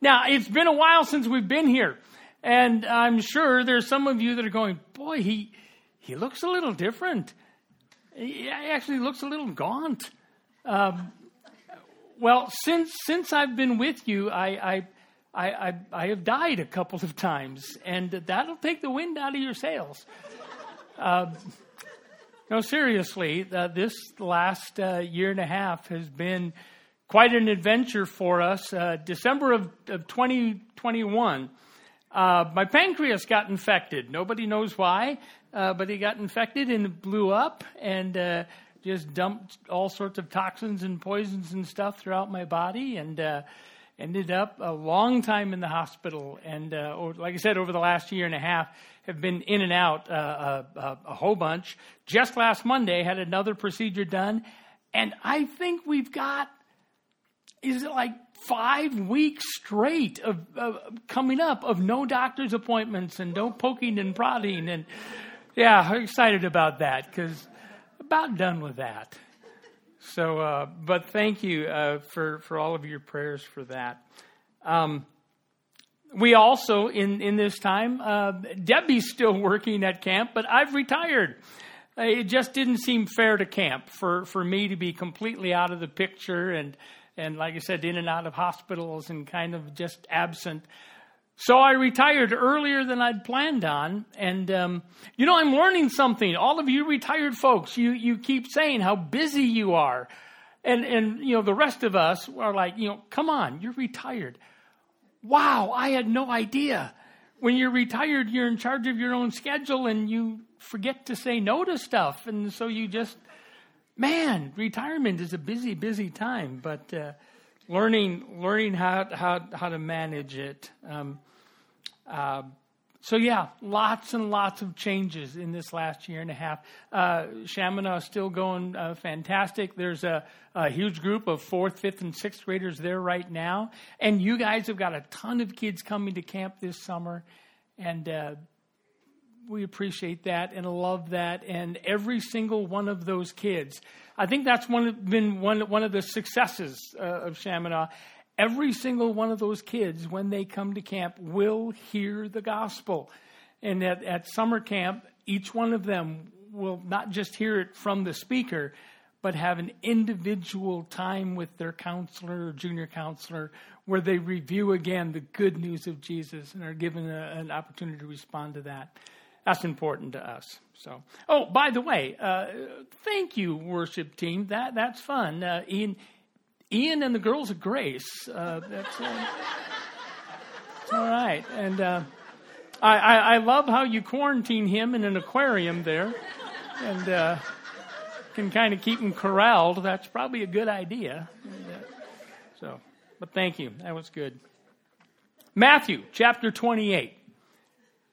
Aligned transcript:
Now, 0.00 0.22
it's 0.26 0.48
been 0.48 0.66
a 0.66 0.72
while 0.72 1.04
since 1.04 1.26
we've 1.26 1.46
been 1.46 1.66
here, 1.66 1.98
and 2.42 2.86
I'm 2.86 3.20
sure 3.20 3.64
there's 3.64 3.86
some 3.86 4.06
of 4.06 4.20
you 4.22 4.36
that 4.36 4.44
are 4.44 4.50
going, 4.50 4.80
boy, 4.94 5.22
he, 5.22 5.52
he 5.98 6.16
looks 6.16 6.42
a 6.42 6.48
little 6.48 6.72
different. 6.72 7.34
He 8.14 8.48
actually 8.48 8.98
looks 8.98 9.22
a 9.22 9.26
little 9.26 9.48
gaunt. 9.48 10.10
Um, 10.64 11.12
well, 12.18 12.50
since, 12.64 12.92
since 13.04 13.32
I've 13.32 13.56
been 13.56 13.76
with 13.78 14.08
you, 14.08 14.30
I, 14.30 14.74
I 14.74 14.88
I, 15.32 15.50
I, 15.50 15.74
I, 15.92 16.06
have 16.08 16.24
died 16.24 16.58
a 16.58 16.64
couple 16.64 16.98
of 17.00 17.14
times, 17.14 17.78
and 17.84 18.10
that'll 18.10 18.56
take 18.56 18.82
the 18.82 18.90
wind 18.90 19.16
out 19.16 19.32
of 19.36 19.40
your 19.40 19.54
sails. 19.54 20.04
Uh, 20.98 21.26
no, 22.50 22.60
seriously, 22.60 23.46
uh, 23.52 23.68
this 23.68 23.94
last 24.18 24.80
uh, 24.80 24.98
year 24.98 25.30
and 25.30 25.38
a 25.38 25.46
half 25.46 25.86
has 25.86 26.08
been 26.08 26.52
quite 27.10 27.34
an 27.34 27.48
adventure 27.48 28.06
for 28.06 28.40
us. 28.40 28.72
Uh, 28.72 28.96
December 29.04 29.52
of, 29.52 29.62
of 29.88 30.06
2021, 30.06 31.50
uh, 32.12 32.44
my 32.54 32.64
pancreas 32.64 33.24
got 33.24 33.50
infected. 33.50 34.08
Nobody 34.08 34.46
knows 34.46 34.78
why, 34.78 35.18
uh, 35.52 35.74
but 35.74 35.90
it 35.90 35.98
got 35.98 36.18
infected 36.18 36.70
and 36.70 36.86
it 36.86 37.02
blew 37.02 37.30
up 37.30 37.64
and 37.80 38.46
just 38.84 39.12
dumped 39.12 39.58
all 39.68 39.88
sorts 39.88 40.18
of 40.18 40.30
toxins 40.30 40.84
and 40.84 41.00
poisons 41.00 41.52
and 41.52 41.66
stuff 41.66 41.98
throughout 41.98 42.30
my 42.30 42.44
body. 42.44 42.96
And 42.96 43.20
ended 43.98 44.30
up 44.30 44.58
a 44.60 44.72
long 44.72 45.20
time 45.20 45.52
in 45.52 45.58
the 45.58 45.68
hospital, 45.68 46.38
and 46.44 46.72
uh, 46.72 46.96
like 47.18 47.34
I 47.34 47.36
said, 47.36 47.58
over 47.58 47.70
the 47.70 47.78
last 47.78 48.12
year 48.12 48.24
and 48.24 48.34
a 48.34 48.38
half, 48.38 48.68
have 49.02 49.20
been 49.20 49.42
in 49.42 49.60
and 49.60 49.72
out 49.72 50.10
uh, 50.10 50.14
a, 50.14 50.78
uh, 50.78 50.96
a, 51.06 51.14
whole 51.14 51.36
bunch. 51.36 51.76
Just 52.06 52.36
last 52.36 52.64
Monday, 52.64 53.02
had 53.02 53.18
another 53.18 53.54
procedure 53.54 54.06
done, 54.06 54.42
and 54.94 55.12
I 55.22 55.44
think 55.44 55.82
we've 55.86 56.10
got 56.10 56.48
is 57.62 57.82
it 57.82 57.90
like 57.90 58.12
five 58.46 58.98
weeks 58.98 59.44
straight 59.56 60.18
of, 60.20 60.38
of 60.56 60.78
coming 61.08 61.40
up 61.40 61.62
of 61.64 61.80
no 61.80 62.06
doctor's 62.06 62.54
appointments 62.54 63.20
and 63.20 63.34
no 63.34 63.50
poking 63.50 63.98
and 63.98 64.14
prodding, 64.14 64.68
and 64.68 64.86
yeah, 65.54 65.80
I'm 65.80 66.02
excited 66.02 66.44
about 66.44 66.78
that 66.78 67.06
because 67.06 67.46
about 67.98 68.36
done 68.36 68.60
with 68.60 68.76
that. 68.76 69.16
So, 70.00 70.38
uh, 70.38 70.66
but 70.66 71.10
thank 71.10 71.42
you 71.42 71.66
uh, 71.66 71.98
for 71.98 72.38
for 72.40 72.58
all 72.58 72.74
of 72.74 72.84
your 72.84 73.00
prayers 73.00 73.42
for 73.42 73.64
that. 73.64 74.02
Um, 74.64 75.04
we 76.14 76.34
also 76.34 76.88
in 76.88 77.20
in 77.20 77.36
this 77.36 77.58
time, 77.58 78.00
uh, 78.00 78.32
Debbie's 78.32 79.10
still 79.10 79.38
working 79.38 79.84
at 79.84 80.00
camp, 80.00 80.30
but 80.34 80.48
I've 80.48 80.74
retired. 80.74 81.36
It 81.96 82.24
just 82.24 82.54
didn't 82.54 82.78
seem 82.78 83.06
fair 83.06 83.36
to 83.36 83.44
camp 83.44 83.90
for 83.90 84.24
for 84.24 84.42
me 84.42 84.68
to 84.68 84.76
be 84.76 84.92
completely 84.92 85.52
out 85.52 85.70
of 85.70 85.80
the 85.80 85.88
picture 85.88 86.50
and 86.50 86.76
and 87.20 87.36
like 87.36 87.54
I 87.54 87.58
said, 87.58 87.84
in 87.84 87.96
and 87.96 88.08
out 88.08 88.26
of 88.26 88.34
hospitals 88.34 89.10
and 89.10 89.26
kind 89.26 89.54
of 89.54 89.74
just 89.74 90.06
absent. 90.10 90.64
So 91.36 91.56
I 91.56 91.72
retired 91.72 92.34
earlier 92.34 92.84
than 92.84 93.00
I'd 93.00 93.24
planned 93.24 93.64
on. 93.64 94.04
And, 94.18 94.50
um, 94.50 94.82
you 95.16 95.24
know, 95.24 95.38
I'm 95.38 95.54
learning 95.54 95.88
something. 95.88 96.36
All 96.36 96.58
of 96.60 96.68
you 96.68 96.86
retired 96.86 97.34
folks, 97.34 97.78
you, 97.78 97.92
you 97.92 98.18
keep 98.18 98.46
saying 98.46 98.80
how 98.80 98.94
busy 98.94 99.44
you 99.44 99.72
are. 99.72 100.08
And, 100.64 100.84
and, 100.84 101.20
you 101.20 101.36
know, 101.36 101.42
the 101.42 101.54
rest 101.54 101.82
of 101.82 101.96
us 101.96 102.28
are 102.28 102.52
like, 102.52 102.74
you 102.76 102.88
know, 102.88 103.00
come 103.08 103.30
on, 103.30 103.62
you're 103.62 103.72
retired. 103.72 104.38
Wow, 105.22 105.72
I 105.74 105.90
had 105.90 106.06
no 106.06 106.30
idea. 106.30 106.92
When 107.38 107.56
you're 107.56 107.70
retired, 107.70 108.28
you're 108.28 108.48
in 108.48 108.58
charge 108.58 108.86
of 108.86 108.98
your 108.98 109.14
own 109.14 109.30
schedule 109.30 109.86
and 109.86 110.10
you 110.10 110.40
forget 110.58 111.06
to 111.06 111.16
say 111.16 111.40
no 111.40 111.64
to 111.64 111.78
stuff. 111.78 112.26
And 112.26 112.52
so 112.52 112.66
you 112.68 112.86
just, 112.86 113.16
man, 114.00 114.52
retirement 114.56 115.20
is 115.20 115.32
a 115.32 115.38
busy, 115.38 115.74
busy 115.74 116.10
time. 116.10 116.58
But, 116.60 116.92
uh, 116.92 117.12
learning 117.70 118.40
learning 118.40 118.74
how 118.74 119.06
how 119.12 119.40
how 119.52 119.68
to 119.68 119.78
manage 119.78 120.36
it. 120.36 120.70
Um, 120.86 121.20
uh, 122.06 122.42
so 123.02 123.16
yeah, 123.16 123.48
lots 123.62 124.12
and 124.12 124.30
lots 124.30 124.60
of 124.60 124.76
changes 124.76 125.36
in 125.36 125.52
this 125.52 125.72
last 125.72 126.06
year 126.06 126.20
and 126.20 126.30
a 126.30 126.34
half. 126.34 126.58
Uh, 126.92 127.26
is 127.44 128.04
still 128.04 128.28
going 128.28 128.76
uh, 128.76 128.94
fantastic. 128.94 129.74
There's 129.74 130.04
a, 130.04 130.24
a, 130.54 130.68
huge 130.68 131.00
group 131.00 131.26
of 131.26 131.40
fourth, 131.40 131.78
fifth, 131.78 132.02
and 132.02 132.14
sixth 132.14 132.44
graders 132.44 132.76
there 132.76 133.00
right 133.00 133.30
now, 133.30 133.70
and 134.00 134.20
you 134.20 134.36
guys 134.36 134.66
have 134.66 134.76
got 134.76 134.94
a 134.94 135.02
ton 135.08 135.40
of 135.40 135.56
kids 135.56 135.80
coming 135.80 136.14
to 136.14 136.22
camp 136.22 136.56
this 136.60 136.76
summer, 136.76 137.24
and 137.78 138.06
uh, 138.06 138.34
we 139.48 139.64
appreciate 139.64 140.24
that 140.24 140.52
and 140.54 140.66
love 140.66 141.10
that. 141.10 141.44
And 141.46 141.78
every 141.84 142.20
single 142.20 142.66
one 142.66 142.88
of 142.88 143.04
those 143.04 143.32
kids, 143.32 143.80
I 144.16 144.26
think 144.26 144.44
that's 144.44 144.68
one, 144.68 144.92
been 145.04 145.40
one 145.40 145.60
one 145.68 145.82
of 145.82 145.92
the 145.92 146.02
successes 146.02 146.94
uh, 146.98 147.02
of 147.02 147.38
Chaminade 147.38 147.88
every 148.40 148.72
single 148.72 149.12
one 149.12 149.30
of 149.30 149.38
those 149.38 149.60
kids, 149.60 150.08
when 150.08 150.30
they 150.30 150.46
come 150.46 150.72
to 150.72 150.80
camp, 150.80 151.18
will 151.18 151.72
hear 151.92 152.26
the 152.26 152.40
gospel. 152.40 153.10
And 153.62 153.84
at, 153.84 154.02
at 154.02 154.26
summer 154.26 154.60
camp, 154.60 155.06
each 155.26 155.54
one 155.54 155.74
of 155.74 155.84
them 155.84 156.32
will 156.50 156.82
not 156.86 157.10
just 157.10 157.36
hear 157.36 157.60
it 157.60 157.76
from 157.76 158.04
the 158.04 158.14
speaker, 158.14 158.72
but 159.20 159.34
have 159.34 159.58
an 159.58 159.70
individual 159.82 160.84
time 160.84 161.36
with 161.36 161.54
their 161.58 161.72
counselor 161.72 162.46
or 162.46 162.52
junior 162.52 162.86
counselor 162.86 163.52
where 163.84 164.00
they 164.00 164.16
review 164.16 164.72
again 164.72 165.12
the 165.12 165.20
good 165.20 165.58
news 165.58 165.86
of 165.86 166.00
Jesus 166.00 166.54
and 166.54 166.64
are 166.64 166.72
given 166.72 167.10
a, 167.10 167.34
an 167.36 167.50
opportunity 167.50 167.98
to 167.98 168.06
respond 168.06 168.54
to 168.54 168.62
that. 168.62 168.96
That's 169.44 169.64
important 169.64 170.12
to 170.12 170.30
us. 170.30 170.60
So, 170.74 171.02
oh, 171.28 171.46
by 171.46 171.70
the 171.70 171.80
way, 171.80 172.16
uh, 172.20 172.46
thank 173.04 173.36
you, 173.36 173.56
worship 173.56 174.16
team. 174.16 174.46
That 174.46 174.74
that's 174.74 175.00
fun. 175.00 175.42
Uh, 175.42 175.62
Ian 175.68 175.96
Ian 176.72 177.02
and 177.02 177.14
the 177.14 177.18
girls 177.18 177.50
of 177.50 177.58
Grace. 177.58 178.28
Uh, 178.28 178.60
that's, 178.68 179.00
uh, 179.00 179.26
all 180.92 181.08
right. 181.08 181.44
And 181.56 181.80
uh, 181.80 182.02
I, 182.80 182.96
I, 182.96 183.16
I, 183.16 183.36
love 183.38 183.66
how 183.66 183.82
you 183.82 184.02
quarantine 184.02 184.68
him 184.68 184.94
in 184.94 185.04
an 185.04 185.16
aquarium 185.16 185.82
there 185.82 186.14
and 186.82 187.08
uh, 187.08 187.36
can 188.34 188.50
kind 188.50 188.72
of 188.72 188.82
keep 188.82 189.00
him 189.00 189.12
corralled. 189.12 189.82
That's 189.82 190.06
probably 190.06 190.44
a 190.44 190.46
good 190.46 190.68
idea. 190.68 191.28
So, 192.60 192.80
but 193.18 193.32
thank 193.32 193.58
you. 193.58 193.72
That 193.82 193.94
was 193.94 194.10
good. 194.10 194.38
Matthew 195.54 196.04
chapter 196.12 196.52
28. 196.52 197.16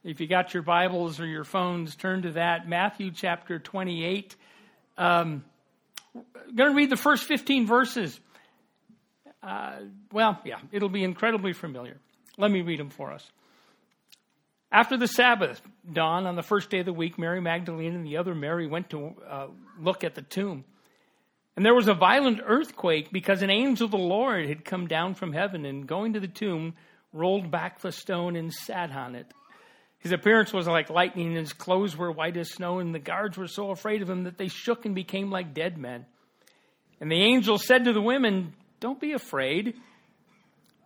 If 0.08 0.22
you 0.22 0.28
got 0.28 0.54
your 0.54 0.64
Bibles 0.64 1.20
or 1.20 1.26
your 1.26 1.44
phones, 1.44 1.98
turn 1.98 2.22
to 2.22 2.32
that. 2.32 2.66
Matthew 2.66 3.12
chapter 3.12 3.60
28. 3.60 4.38
Um, 4.98 5.44
I'm 6.16 6.56
going 6.56 6.72
to 6.72 6.76
read 6.78 6.90
the 6.90 6.96
first 6.96 7.26
15 7.26 7.68
verses. 7.68 8.18
Uh, 9.44 9.80
well, 10.14 10.40
yeah, 10.46 10.60
it'll 10.72 10.88
be 10.88 11.04
incredibly 11.04 11.52
familiar. 11.52 11.98
Let 12.38 12.52
me 12.52 12.62
read 12.62 12.80
them 12.80 12.90
for 12.90 13.12
us. 13.12 13.30
After 14.72 14.96
the 14.96 15.10
Sabbath 15.10 15.62
dawn 15.92 16.26
on 16.26 16.38
the 16.38 16.42
first 16.42 16.70
day 16.70 16.80
of 16.80 16.86
the 16.86 16.94
week, 16.94 17.20
Mary 17.20 17.42
Magdalene 17.42 17.94
and 17.94 18.06
the 18.06 18.16
other 18.16 18.34
Mary 18.34 18.66
went 18.66 18.90
to 18.92 19.14
uh, 19.30 19.48
look 19.78 20.06
at 20.06 20.16
the 20.16 20.22
tomb. 20.22 20.64
And 21.58 21.66
there 21.66 21.76
was 21.76 21.90
a 21.90 21.94
violent 21.94 22.40
earthquake 22.46 23.12
because 23.12 23.42
an 23.42 23.50
angel 23.50 23.84
of 23.84 23.92
the 23.92 23.98
Lord 23.98 24.48
had 24.48 24.64
come 24.64 24.88
down 24.88 25.16
from 25.16 25.34
heaven 25.34 25.66
and, 25.66 25.86
going 25.86 26.14
to 26.14 26.22
the 26.22 26.30
tomb, 26.30 26.76
rolled 27.12 27.52
back 27.52 27.82
the 27.82 27.92
stone 27.92 28.38
and 28.38 28.54
sat 28.54 28.92
on 28.92 29.14
it. 29.14 29.28
His 30.00 30.12
appearance 30.12 30.54
was 30.54 30.68
like 30.68 30.90
lightning, 30.90 31.28
and 31.28 31.38
his 31.38 31.54
clothes 31.54 31.98
were 31.98 32.12
white 32.12 32.38
as 32.38 32.52
snow, 32.52 32.80
and 32.80 32.94
the 32.94 33.00
guards 33.00 33.38
were 33.38 33.48
so 33.48 33.72
afraid 33.72 34.02
of 34.02 34.10
him 34.10 34.24
that 34.24 34.38
they 34.38 34.48
shook 34.48 34.86
and 34.86 34.94
became 34.94 35.32
like 35.32 35.54
dead 35.54 35.78
men. 35.78 36.06
And 37.00 37.12
the 37.12 37.22
angel 37.22 37.58
said 37.58 37.86
to 37.86 37.94
the 37.94 38.02
women, 38.02 38.54
don't 38.80 39.00
be 39.00 39.14
afraid, 39.14 39.76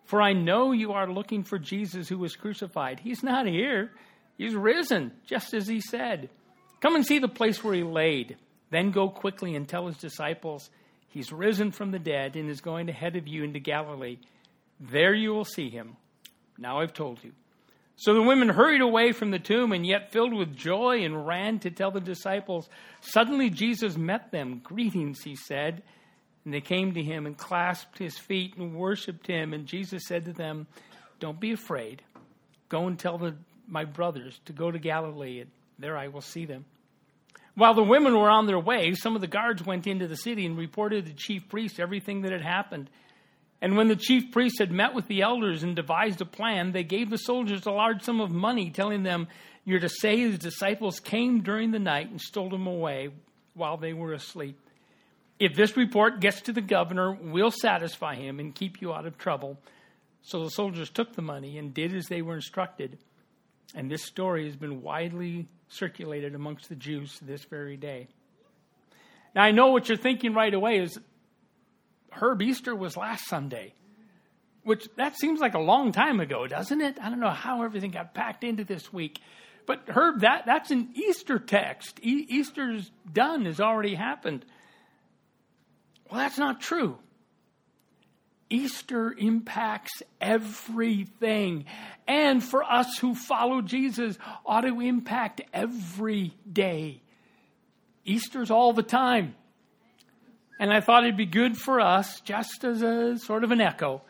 for 0.06 0.22
I 0.22 0.34
know 0.34 0.72
you 0.72 0.94
are 0.94 1.12
looking 1.12 1.44
for 1.44 1.60
Jesus 1.60 2.08
who 2.08 2.18
was 2.18 2.36
crucified. 2.36 3.00
He's 3.00 3.24
not 3.24 3.48
here, 3.48 3.92
he's 4.38 4.56
risen, 4.56 5.12
just 5.26 5.54
as 5.54 5.68
he 5.68 5.82
said. 5.82 6.30
Come 6.80 6.96
and 6.96 7.06
see 7.06 7.20
the 7.20 7.28
place 7.28 7.64
where 7.64 7.74
he 7.74 7.84
laid. 7.84 8.38
Then 8.70 8.92
go 8.92 9.10
quickly 9.10 9.56
and 9.56 9.68
tell 9.68 9.88
his 9.88 9.98
disciples, 9.98 10.70
He's 11.10 11.34
risen 11.34 11.72
from 11.72 11.92
the 11.92 12.00
dead 12.00 12.38
and 12.38 12.50
is 12.50 12.62
going 12.62 12.88
ahead 12.88 13.18
of 13.18 13.28
you 13.28 13.44
into 13.44 13.60
Galilee. 13.60 14.18
There 14.80 15.14
you 15.14 15.32
will 15.32 15.46
see 15.46 15.70
him. 15.70 15.98
Now 16.58 16.80
I've 16.80 16.94
told 16.94 17.22
you. 17.22 17.34
So 17.96 18.14
the 18.14 18.22
women 18.22 18.49
hurried 18.49 18.82
away 18.82 19.11
from 19.11 19.32
the 19.32 19.40
tomb 19.40 19.72
and 19.72 19.85
yet 19.85 20.11
filled 20.11 20.34
with 20.34 20.55
joy 20.55 21.03
and 21.03 21.28
ran 21.28 21.59
to 21.59 21.70
tell 21.70 21.91
the 21.91 21.99
disciples. 21.99 22.67
Suddenly 23.02 23.49
Jesus 23.49 23.96
met 23.96 24.32
them. 24.32 24.61
Greetings, 24.64 25.22
he 25.23 25.35
said. 25.35 25.84
And 26.43 26.53
they 26.53 26.61
came 26.61 26.93
to 26.93 27.03
him 27.03 27.28
and 27.28 27.38
clasped 27.38 27.99
his 27.99 28.17
feet 28.17 28.58
and 28.58 28.73
worshiped 28.73 29.28
him. 29.28 29.53
And 29.53 29.67
Jesus 29.67 30.03
said 30.08 30.26
to 30.26 30.34
them, 30.34 30.66
Don't 31.20 31.40
be 31.40 31.52
afraid. 31.52 32.02
Go 32.70 32.88
and 32.88 32.97
tell 32.97 33.17
the, 33.17 33.35
my 33.67 33.85
brothers 33.85 34.40
to 34.46 34.53
go 34.53 34.72
to 34.72 34.79
Galilee, 34.79 35.41
and 35.41 35.52
there 35.78 35.97
I 35.97 36.08
will 36.08 36.22
see 36.22 36.46
them. 36.46 36.66
While 37.55 37.73
the 37.73 37.84
women 37.84 38.17
were 38.17 38.29
on 38.29 38.47
their 38.47 38.59
way, 38.59 38.96
some 38.96 39.14
of 39.14 39.22
the 39.22 39.28
guards 39.28 39.64
went 39.64 39.85
into 39.85 40.08
the 40.08 40.16
city 40.16 40.46
and 40.46 40.58
reported 40.58 41.05
to 41.05 41.11
the 41.11 41.17
chief 41.17 41.49
priests 41.49 41.79
everything 41.79 42.22
that 42.22 42.32
had 42.32 42.41
happened. 42.41 42.90
And 43.61 43.78
when 43.78 43.87
the 43.87 43.96
chief 43.96 44.31
priests 44.31 44.58
had 44.59 44.72
met 44.72 44.96
with 44.96 45.08
the 45.08 45.22
elders 45.22 45.61
and 45.61 45.75
devised 45.75 46.19
a 46.22 46.25
plan, 46.25 46.72
they 46.72 46.84
gave 46.84 47.09
the 47.09 47.17
soldiers 47.17 47.66
a 47.66 47.72
large 47.72 48.02
sum 48.02 48.19
of 48.19 48.31
money, 48.31 48.72
telling 48.72 49.03
them, 49.03 49.28
You're 49.66 49.79
to 49.79 49.90
say 49.90 50.17
his 50.17 50.40
disciples 50.40 50.99
came 50.99 51.41
during 51.41 51.72
the 51.72 51.79
night 51.79 52.09
and 52.09 52.19
stole 52.19 52.49
them 52.49 52.66
away 52.66 53.09
while 53.53 53.78
they 53.78 53.93
were 53.93 54.13
asleep. 54.13 54.59
If 55.40 55.55
this 55.55 55.78
report 55.78 56.19
gets 56.19 56.41
to 56.41 56.53
the 56.53 56.61
governor, 56.61 57.13
we'll 57.13 57.52
satisfy 57.52 58.16
him 58.16 58.40
and 58.40 58.53
keep 58.53 58.81
you 58.81 58.93
out 58.93 59.05
of 59.05 59.17
trouble. 59.17 59.58
So 60.23 60.43
the 60.43 60.52
soldiers 60.52 60.90
took 60.90 61.16
the 61.16 61.22
money 61.22 61.58
and 61.58 61.73
did 61.73 61.96
as 61.96 62.08
they 62.08 62.22
were 62.22 62.35
instructed. 62.35 62.97
And 63.75 63.90
this 63.90 64.03
story 64.03 64.46
has 64.46 64.55
been 64.55 64.81
widely 64.81 65.47
circulated 65.67 66.35
amongst 66.35 66.69
the 66.69 66.75
Jews 66.75 67.19
this 67.22 67.43
very 67.46 67.78
day. 67.78 68.08
Now, 69.34 69.43
I 69.43 69.52
know 69.52 69.67
what 69.67 69.87
you're 69.87 69.97
thinking 69.97 70.34
right 70.34 70.53
away 70.53 70.79
is 70.79 70.99
Herb 72.11 72.41
Easter 72.41 72.75
was 72.75 72.97
last 72.97 73.28
Sunday, 73.28 73.73
which 74.63 74.87
that 74.97 75.17
seems 75.17 75.40
like 75.40 75.53
a 75.53 75.59
long 75.59 75.91
time 75.91 76.19
ago, 76.19 76.46
doesn't 76.47 76.81
it? 76.81 76.97
I 77.02 77.09
don't 77.09 77.19
know 77.19 77.29
how 77.29 77.63
everything 77.63 77.91
got 77.91 78.13
packed 78.13 78.43
into 78.43 78.63
this 78.63 78.91
week. 78.93 79.19
But 79.66 79.84
Herb, 79.87 80.22
that, 80.22 80.46
that's 80.46 80.72
an 80.72 80.90
Easter 80.96 81.40
text. 81.40 81.99
E- 82.02 82.25
Easter's 82.28 82.91
done, 83.11 83.46
has 83.46 83.59
already 83.59 83.96
happened. 83.96 84.46
Well, 86.09 86.19
that's 86.19 86.37
not 86.37 86.61
true. 86.61 86.97
Easter 88.49 89.16
impacts 89.17 90.03
everything. 90.19 91.66
And 92.08 92.43
for 92.43 92.63
us 92.63 92.97
who 92.97 93.16
follow 93.16 93.61
Jesus, 93.61 94.17
ought 94.46 94.61
to 94.61 94.81
impact 94.81 95.41
every 95.53 96.34
day. 96.52 97.02
Easter's 98.03 98.52
all 98.52 98.73
the 98.73 98.84
time. 98.84 99.35
And 100.61 100.72
I 100.72 100.79
thought 100.79 101.03
it'd 101.03 101.17
be 101.17 101.25
good 101.25 101.58
for 101.58 101.81
us, 101.81 102.22
just 102.22 102.63
as 102.63 102.84
a 102.84 103.17
sort 103.17 103.43
of 103.43 103.49
an 103.49 103.59
echo, 103.59 104.03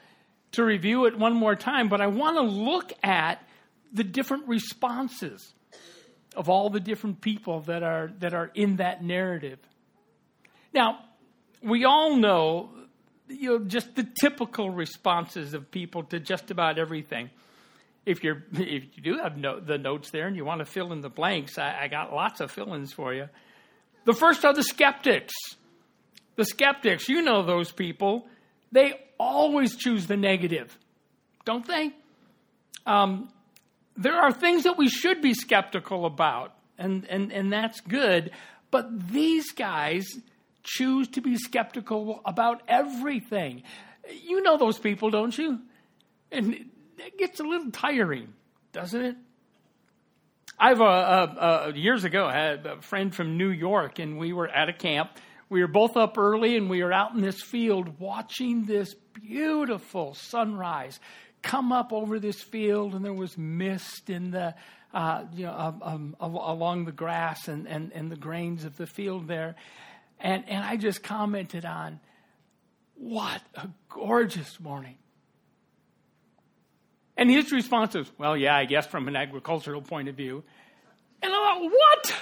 to 0.51 0.65
review 0.65 1.06
it 1.06 1.18
one 1.18 1.33
more 1.33 1.56
time. 1.56 1.88
But 1.88 2.01
I 2.01 2.07
want 2.07 2.36
to 2.36 2.44
look 2.44 2.92
at 3.01 3.42
the 3.94 4.03
different 4.03 4.50
responses 4.50 5.53
of 6.36 6.50
all 6.50 6.69
the 6.69 6.81
different 6.81 7.21
people 7.21 7.62
that 7.62 7.83
are, 7.83 8.12
that 8.19 8.33
are 8.33 8.51
in 8.53 8.75
that 8.75 9.01
narrative. 9.01 9.59
Now, 10.74 11.00
we 11.63 11.86
all 11.86 12.18
know 12.18 12.71
you 13.30 13.59
know, 13.59 13.65
just 13.65 13.95
the 13.95 14.03
typical 14.03 14.69
responses 14.69 15.53
of 15.53 15.71
people 15.71 16.03
to 16.03 16.19
just 16.19 16.51
about 16.51 16.77
everything. 16.77 17.30
If 18.06 18.25
you're 18.25 18.44
if 18.51 18.98
you 18.98 19.01
do 19.01 19.19
have 19.19 19.38
no, 19.38 19.62
the 19.62 19.77
notes 19.77 20.12
there 20.12 20.27
and 20.27 20.36
you 20.36 20.44
want 20.44 20.59
to 20.59 20.65
fill 20.65 20.92
in 20.92 21.00
the 21.00 21.09
blanks, 21.09 21.57
I, 21.57 21.83
I 21.83 21.88
got 21.88 22.13
lots 22.13 22.42
of 22.42 22.51
fill-ins 22.51 22.92
for 22.92 23.13
you. 23.13 23.30
The 24.03 24.13
first 24.13 24.44
are 24.44 24.53
the 24.53 24.63
skeptics. 24.63 25.33
The 26.36 26.45
skeptics, 26.45 27.10
you 27.10 27.22
know 27.22 27.44
those 27.44 27.72
people. 27.72 28.28
They 28.72 28.94
always 29.19 29.75
choose 29.75 30.07
the 30.07 30.18
negative, 30.18 30.78
don't 31.45 31.68
they? 31.68 31.92
Um, 32.86 33.30
there 33.98 34.16
are 34.16 34.31
things 34.31 34.63
that 34.63 34.78
we 34.78 34.89
should 34.89 35.22
be 35.22 35.33
skeptical 35.33 36.06
about, 36.06 36.56
and, 36.78 37.06
and, 37.10 37.31
and 37.31 37.51
that's 37.51 37.81
good. 37.81 38.31
But 38.72 39.10
these 39.12 39.51
guys 39.51 40.07
choose 40.63 41.07
to 41.10 41.22
be 41.22 41.36
skeptical 41.38 42.22
about 42.25 42.63
everything. 42.68 43.63
You 44.24 44.42
know 44.42 44.57
those 44.57 44.80
people, 44.80 45.10
don't 45.10 45.38
you? 45.38 45.60
And 46.31 46.69
it 46.98 47.18
gets 47.18 47.39
a 47.39 47.44
little 47.44 47.72
tiring, 47.72 48.34
doesn't 48.72 49.01
it? 49.01 49.16
I've 50.57 50.80
uh, 50.80 50.86
uh, 50.86 51.68
uh, 51.68 51.72
years 51.75 52.04
ago 52.04 52.30
had 52.30 52.66
a 52.66 52.81
friend 52.81 53.13
from 53.13 53.38
New 53.38 53.50
York, 53.50 53.98
and 54.00 54.19
we 54.19 54.31
were 54.31 54.48
at 54.48 54.69
a 54.69 54.74
camp. 54.74 55.10
We 55.51 55.59
were 55.59 55.68
both 55.68 55.98
up 55.98 56.18
early, 56.18 56.56
and 56.56 56.69
we 56.69 56.81
were 56.81 56.94
out 56.94 57.13
in 57.13 57.19
this 57.19 57.42
field 57.42 58.00
watching 58.00 58.63
this 58.63 58.94
beautiful 58.94 60.13
sunrise 60.13 60.98
come 61.42 61.74
up 61.74 61.92
over 61.92 62.19
this 62.19 62.42
field, 62.42 62.95
and 62.95 63.03
there 63.03 63.12
was 63.12 63.38
mist 63.38 64.09
in 64.09 64.31
the 64.31 64.56
uh, 64.94 65.25
you 65.33 65.48
know 65.48 65.75
um, 65.83 66.15
um, 66.21 66.36
along 66.36 66.86
the 66.86 66.94
grass 66.94 67.50
and, 67.50 67.68
and, 67.68 67.92
and 67.92 68.09
the 68.09 68.15
grains 68.15 68.63
of 68.63 68.77
the 68.77 68.88
field 68.88 69.27
there. 69.27 69.56
And, 70.21 70.48
and 70.48 70.63
I 70.63 70.77
just 70.77 71.03
commented 71.03 71.65
on 71.65 72.00
what 72.95 73.42
a 73.53 73.68
gorgeous 73.89 74.57
morning. 74.57 74.95
And 77.18 77.30
his 77.30 77.51
response 77.51 77.94
was, 77.94 78.09
well, 78.18 78.38
yeah, 78.38 78.56
I 78.56 78.63
guess 78.63 78.88
from 78.88 79.09
an 79.09 79.18
agricultural 79.18 79.81
point 79.81 80.07
of 80.07 80.15
view. 80.15 80.45
And 81.21 81.33
I 81.33 81.36
thought, 81.36 81.62
what? 81.62 82.15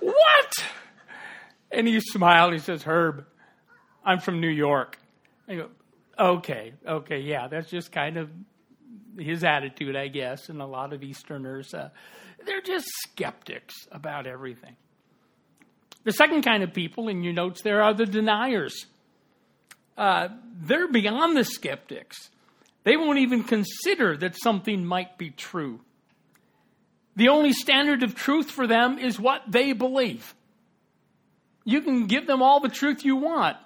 What? 0.00 0.64
And 1.72 1.86
he 1.86 2.00
smiled. 2.00 2.52
He 2.52 2.58
says, 2.58 2.82
Herb, 2.82 3.24
I'm 4.04 4.20
from 4.20 4.40
New 4.40 4.48
York. 4.48 4.98
I 5.48 5.54
go, 5.56 5.68
okay, 6.18 6.72
okay, 6.86 7.20
yeah, 7.20 7.48
that's 7.48 7.70
just 7.70 7.92
kind 7.92 8.16
of 8.16 8.30
his 9.18 9.44
attitude, 9.44 9.96
I 9.96 10.08
guess. 10.08 10.48
And 10.48 10.60
a 10.60 10.66
lot 10.66 10.92
of 10.92 11.02
Easterners, 11.02 11.74
uh, 11.74 11.90
they're 12.46 12.60
just 12.60 12.86
skeptics 13.02 13.74
about 13.90 14.26
everything. 14.26 14.76
The 16.04 16.12
second 16.12 16.42
kind 16.42 16.62
of 16.62 16.72
people 16.72 17.08
in 17.08 17.22
your 17.22 17.34
notes 17.34 17.62
there 17.62 17.82
are 17.82 17.94
the 17.94 18.06
deniers. 18.06 18.86
Uh, 19.96 20.28
they're 20.62 20.88
beyond 20.88 21.36
the 21.36 21.44
skeptics. 21.44 22.30
They 22.84 22.96
won't 22.96 23.18
even 23.18 23.44
consider 23.44 24.16
that 24.16 24.40
something 24.40 24.84
might 24.84 25.18
be 25.18 25.30
true. 25.30 25.80
The 27.16 27.28
only 27.28 27.52
standard 27.52 28.02
of 28.02 28.14
truth 28.14 28.50
for 28.50 28.66
them 28.66 28.98
is 28.98 29.20
what 29.20 29.42
they 29.46 29.72
believe. 29.72 30.34
You 31.64 31.82
can 31.82 32.06
give 32.06 32.26
them 32.26 32.42
all 32.42 32.60
the 32.60 32.68
truth 32.68 33.04
you 33.04 33.16
want, 33.16 33.56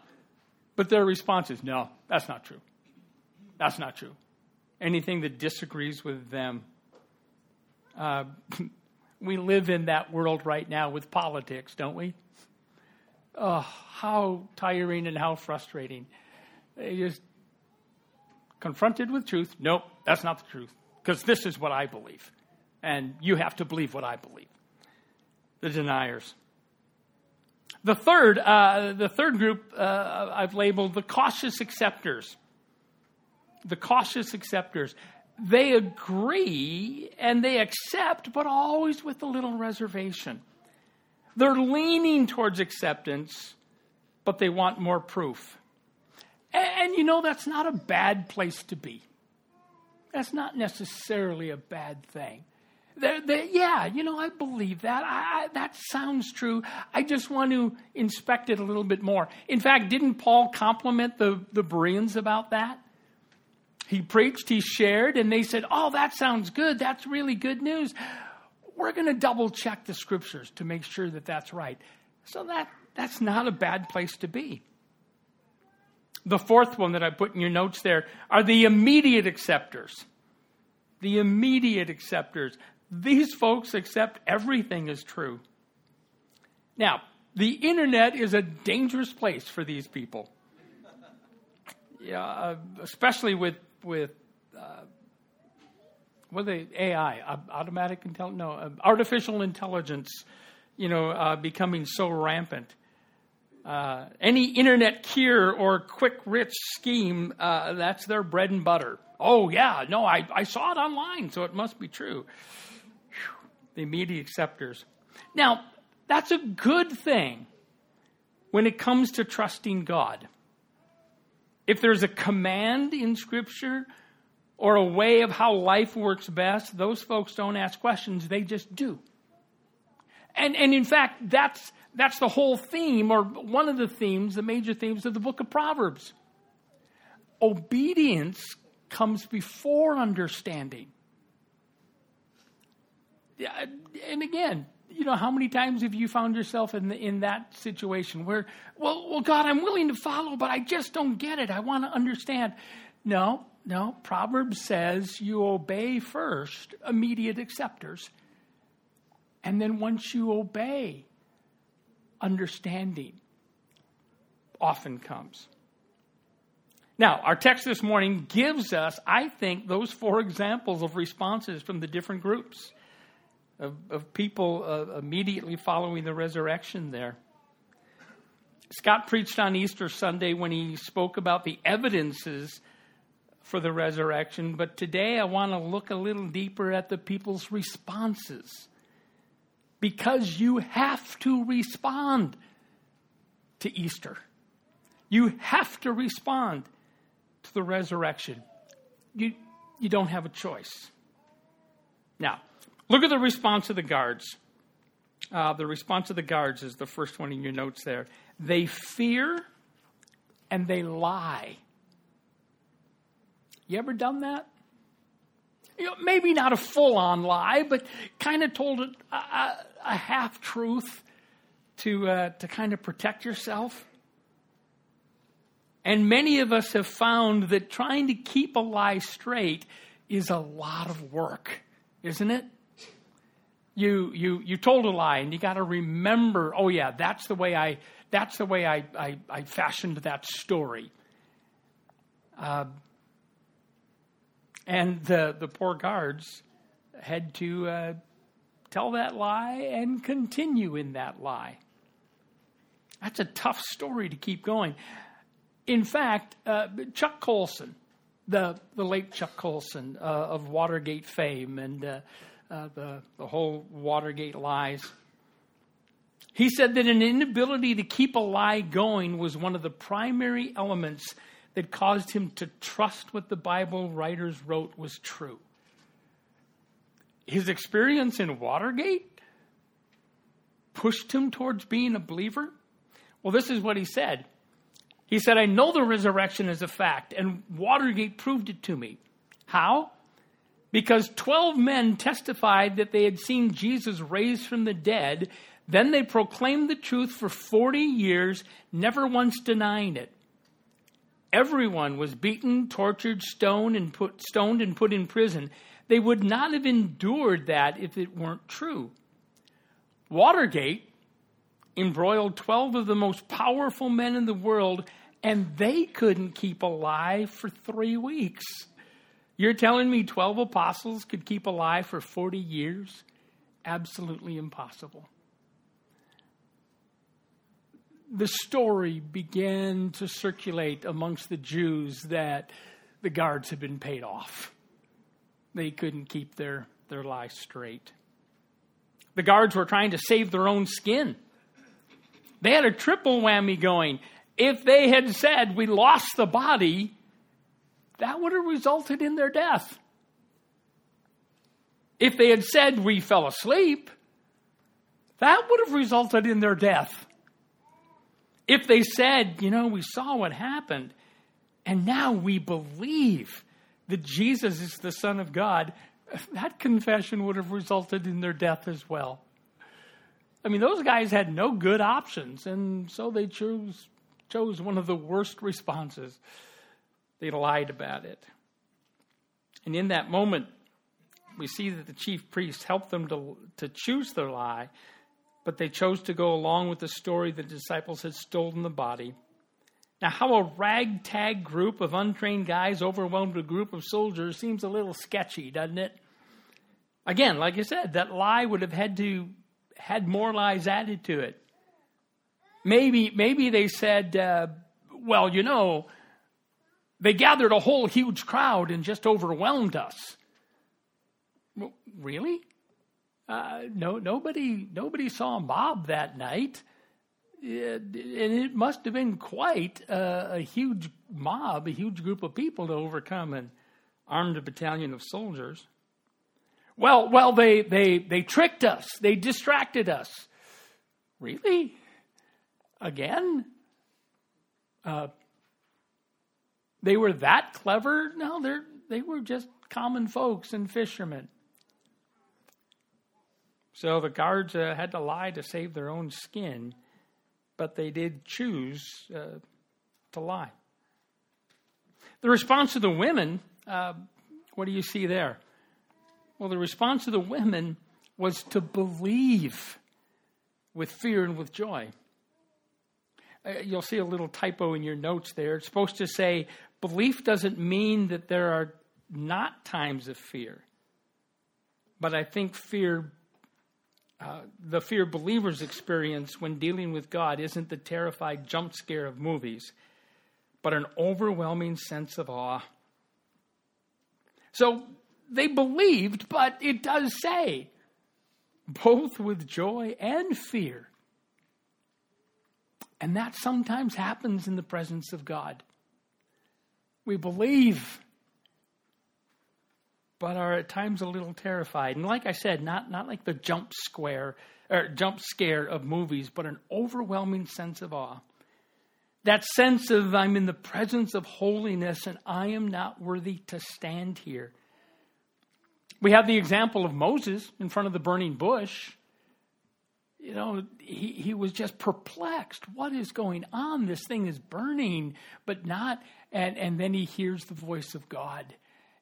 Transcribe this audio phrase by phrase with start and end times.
[0.76, 2.60] but their response is no, that's not true.
[3.58, 4.16] That's not true.
[4.80, 6.64] Anything that disagrees with them.
[7.96, 8.24] Uh,
[9.20, 12.14] we live in that world right now with politics, don't we?
[13.36, 16.06] Oh, how tiring and how frustrating.
[16.76, 17.20] They just
[18.60, 19.54] confronted with truth.
[19.58, 20.72] Nope, that's not the truth.
[21.02, 22.30] Because this is what I believe.
[22.82, 24.48] And you have to believe what I believe.
[25.60, 26.34] The deniers.
[27.84, 32.36] The third, uh, the third group uh, I've labeled the cautious acceptors.
[33.64, 34.94] The cautious acceptors.
[35.38, 40.40] They agree and they accept, but always with a little reservation.
[41.36, 43.54] They're leaning towards acceptance,
[44.24, 45.58] but they want more proof.
[46.52, 49.02] And, and, you know, that's not a bad place to be.
[50.12, 52.44] That's not necessarily a bad thing.
[52.96, 55.02] They're, they're, yeah, you know, I believe that.
[55.04, 56.62] I, I, that sounds true.
[56.92, 59.28] I just want to inspect it a little bit more.
[59.48, 62.78] In fact, didn't Paul compliment the, the Bereans about that?
[63.88, 66.78] He preached, he shared, and they said, Oh, that sounds good.
[66.78, 67.92] That's really good news
[68.76, 71.78] we're going to double check the scriptures to make sure that that's right.
[72.24, 74.62] So that, that's not a bad place to be.
[76.26, 80.04] The fourth one that I put in your notes there are the immediate acceptors.
[81.00, 82.56] The immediate acceptors.
[82.90, 85.40] These folks accept everything as true.
[86.76, 87.02] Now,
[87.34, 90.28] the internet is a dangerous place for these people.
[92.00, 94.10] Yeah, uh, especially with with
[94.56, 94.82] uh,
[96.30, 96.66] what they?
[96.76, 100.24] AI, automatic intelligence, no, uh, artificial intelligence,
[100.76, 102.74] you know, uh, becoming so rampant.
[103.64, 108.98] Uh, any internet cure or quick rich scheme, uh, that's their bread and butter.
[109.18, 112.26] Oh, yeah, no, I, I saw it online, so it must be true.
[113.74, 114.84] The media acceptors.
[115.34, 115.64] Now,
[116.06, 117.46] that's a good thing
[118.50, 120.28] when it comes to trusting God.
[121.66, 123.86] If there's a command in Scripture
[124.56, 128.74] or a way of how life works best, those folks don't ask questions, they just
[128.74, 128.98] do.
[130.36, 134.42] And, and in fact, that's, that's the whole theme, or one of the themes, the
[134.42, 136.12] major themes of the book of Proverbs.
[137.40, 138.56] Obedience
[138.88, 140.92] comes before understanding.
[143.38, 147.56] And again, you know, how many times have you found yourself in the, in that
[147.56, 151.50] situation where, well, well, God, I'm willing to follow, but I just don't get it.
[151.50, 152.52] I want to understand.
[153.04, 153.96] No, no.
[154.02, 158.08] Proverbs says you obey first, immediate acceptors,
[159.42, 161.04] and then once you obey,
[162.20, 163.20] understanding
[164.60, 165.48] often comes.
[166.96, 171.80] Now, our text this morning gives us, I think, those four examples of responses from
[171.80, 172.72] the different groups
[173.58, 177.16] of, of people uh, immediately following the resurrection there.
[178.70, 182.60] Scott preached on Easter Sunday when he spoke about the evidences
[183.42, 187.52] for the resurrection, but today I want to look a little deeper at the people's
[187.52, 188.68] responses.
[189.80, 192.38] Because you have to respond
[193.60, 194.16] to Easter.
[195.10, 196.64] You have to respond
[197.42, 198.42] to the resurrection.
[199.14, 199.32] You,
[199.78, 200.90] you don't have a choice.
[202.18, 202.40] Now,
[202.88, 204.36] Look at the response of the guards.
[205.32, 208.06] Uh, the response of the guards is the first one in your notes there.
[208.38, 209.40] They fear
[210.50, 211.56] and they lie.
[213.66, 214.46] You ever done that?
[215.78, 217.86] You know, maybe not a full on lie, but
[218.20, 221.02] kind of told a, a, a half truth
[221.78, 223.84] to, uh, to kind of protect yourself.
[225.84, 229.66] And many of us have found that trying to keep a lie straight
[230.08, 231.62] is a lot of work,
[232.02, 232.44] isn't it?
[233.74, 237.34] You you you told a lie and you got to remember oh yeah that's the
[237.34, 237.78] way i
[238.10, 240.90] that's the way i i, I fashioned that story.
[242.38, 242.66] Uh,
[244.66, 246.42] and the the poor guards
[247.00, 247.94] had to uh,
[248.70, 251.58] tell that lie and continue in that lie.
[253.02, 254.74] That's a tough story to keep going.
[255.66, 257.74] In fact uh, chuck colson
[258.28, 261.84] the the late chuck colson uh, of watergate fame and
[262.54, 264.84] uh, the, the whole Watergate lies.
[266.32, 270.52] He said that an inability to keep a lie going was one of the primary
[270.56, 271.14] elements
[271.54, 275.38] that caused him to trust what the Bible writers wrote was true.
[277.26, 279.20] His experience in Watergate
[280.74, 282.50] pushed him towards being a believer.
[283.22, 284.26] Well, this is what he said.
[285.06, 288.98] He said, I know the resurrection is a fact, and Watergate proved it to me.
[289.46, 289.90] How?
[290.74, 295.28] Because 12 men testified that they had seen Jesus raised from the dead.
[295.68, 300.10] Then they proclaimed the truth for 40 years, never once denying it.
[301.32, 305.52] Everyone was beaten, tortured, stoned, and put, stoned and put in prison.
[305.86, 308.90] They would not have endured that if it weren't true.
[310.10, 310.92] Watergate
[311.76, 314.90] embroiled 12 of the most powerful men in the world,
[315.22, 318.66] and they couldn't keep alive for three weeks.
[319.36, 323.02] You're telling me 12 apostles could keep alive for 40 years?
[323.64, 325.08] Absolutely impossible.
[328.12, 332.50] The story began to circulate amongst the Jews that
[333.02, 334.52] the guards had been paid off.
[335.54, 337.92] They couldn't keep their, their lie straight.
[339.16, 341.16] The guards were trying to save their own skin.
[342.40, 344.00] They had a triple whammy going.
[344.36, 346.96] If they had said, We lost the body,
[347.98, 349.78] that would have resulted in their death.
[352.00, 353.90] If they had said, We fell asleep,
[355.18, 357.06] that would have resulted in their death.
[358.46, 360.92] If they said, You know, we saw what happened,
[361.64, 363.44] and now we believe
[363.88, 365.72] that Jesus is the Son of God,
[366.32, 369.20] that confession would have resulted in their death as well.
[370.44, 373.88] I mean, those guys had no good options, and so they chose,
[374.28, 376.18] chose one of the worst responses.
[377.20, 378.24] They lied about it.
[379.64, 380.46] And in that moment,
[381.38, 384.68] we see that the chief priests helped them to, to choose their lie,
[385.44, 389.14] but they chose to go along with the story the disciples had stolen the body.
[390.02, 394.68] Now, how a ragtag group of untrained guys overwhelmed a group of soldiers seems a
[394.68, 395.96] little sketchy, doesn't it?
[397.06, 399.28] Again, like I said, that lie would have had to
[399.76, 401.40] had more lies added to it.
[402.64, 404.46] Maybe, maybe they said, uh,
[404.92, 405.86] "Well, you know,
[407.04, 410.16] they gathered a whole huge crowd and just overwhelmed us.
[412.00, 412.40] Really?
[413.28, 416.62] Uh, no, nobody, nobody saw a mob that night.
[417.42, 422.34] It, and it must have been quite a, a, huge mob, a huge group of
[422.34, 423.50] people to overcome an
[424.08, 425.66] armed battalion of soldiers.
[426.78, 428.88] Well, well, they, they, they tricked us.
[428.98, 430.10] They distracted us.
[431.20, 431.74] Really?
[432.80, 433.44] Again?
[434.86, 435.08] Uh,
[436.84, 438.12] they were that clever?
[438.16, 441.28] No, they're they were just common folks and fishermen.
[443.72, 446.74] So the guards uh, had to lie to save their own skin,
[447.56, 449.38] but they did choose uh,
[450.12, 450.52] to lie.
[452.20, 453.94] The response of the women, uh,
[454.54, 455.38] what do you see there?
[456.38, 457.76] Well, the response of the women
[458.16, 459.78] was to believe
[460.72, 461.88] with fear and with joy.
[463.44, 465.56] Uh, you'll see a little typo in your notes there.
[465.56, 466.48] It's supposed to say,
[466.80, 468.74] belief doesn't mean that there are
[469.10, 470.62] not times of fear.
[472.00, 473.12] But I think fear,
[474.20, 479.18] uh, the fear believers experience when dealing with God isn't the terrified jump scare of
[479.18, 479.72] movies,
[480.62, 482.62] but an overwhelming sense of awe.
[484.52, 484.84] So
[485.30, 487.68] they believed, but it does say,
[488.66, 490.88] both with joy and fear.
[493.04, 495.62] And that sometimes happens in the presence of God.
[497.04, 498.00] We believe,
[500.18, 501.96] but are at times a little terrified.
[501.96, 504.36] And like I said, not, not like the jump square
[504.70, 508.20] or jump scare of movies, but an overwhelming sense of awe.
[509.24, 513.60] That sense of I'm in the presence of holiness and I am not worthy to
[513.60, 514.50] stand here.
[516.00, 518.92] We have the example of Moses in front of the burning bush.
[520.24, 522.64] You know, he, he was just perplexed.
[522.74, 523.84] What is going on?
[523.84, 526.02] This thing is burning, but not.
[526.32, 528.46] And, and then he hears the voice of God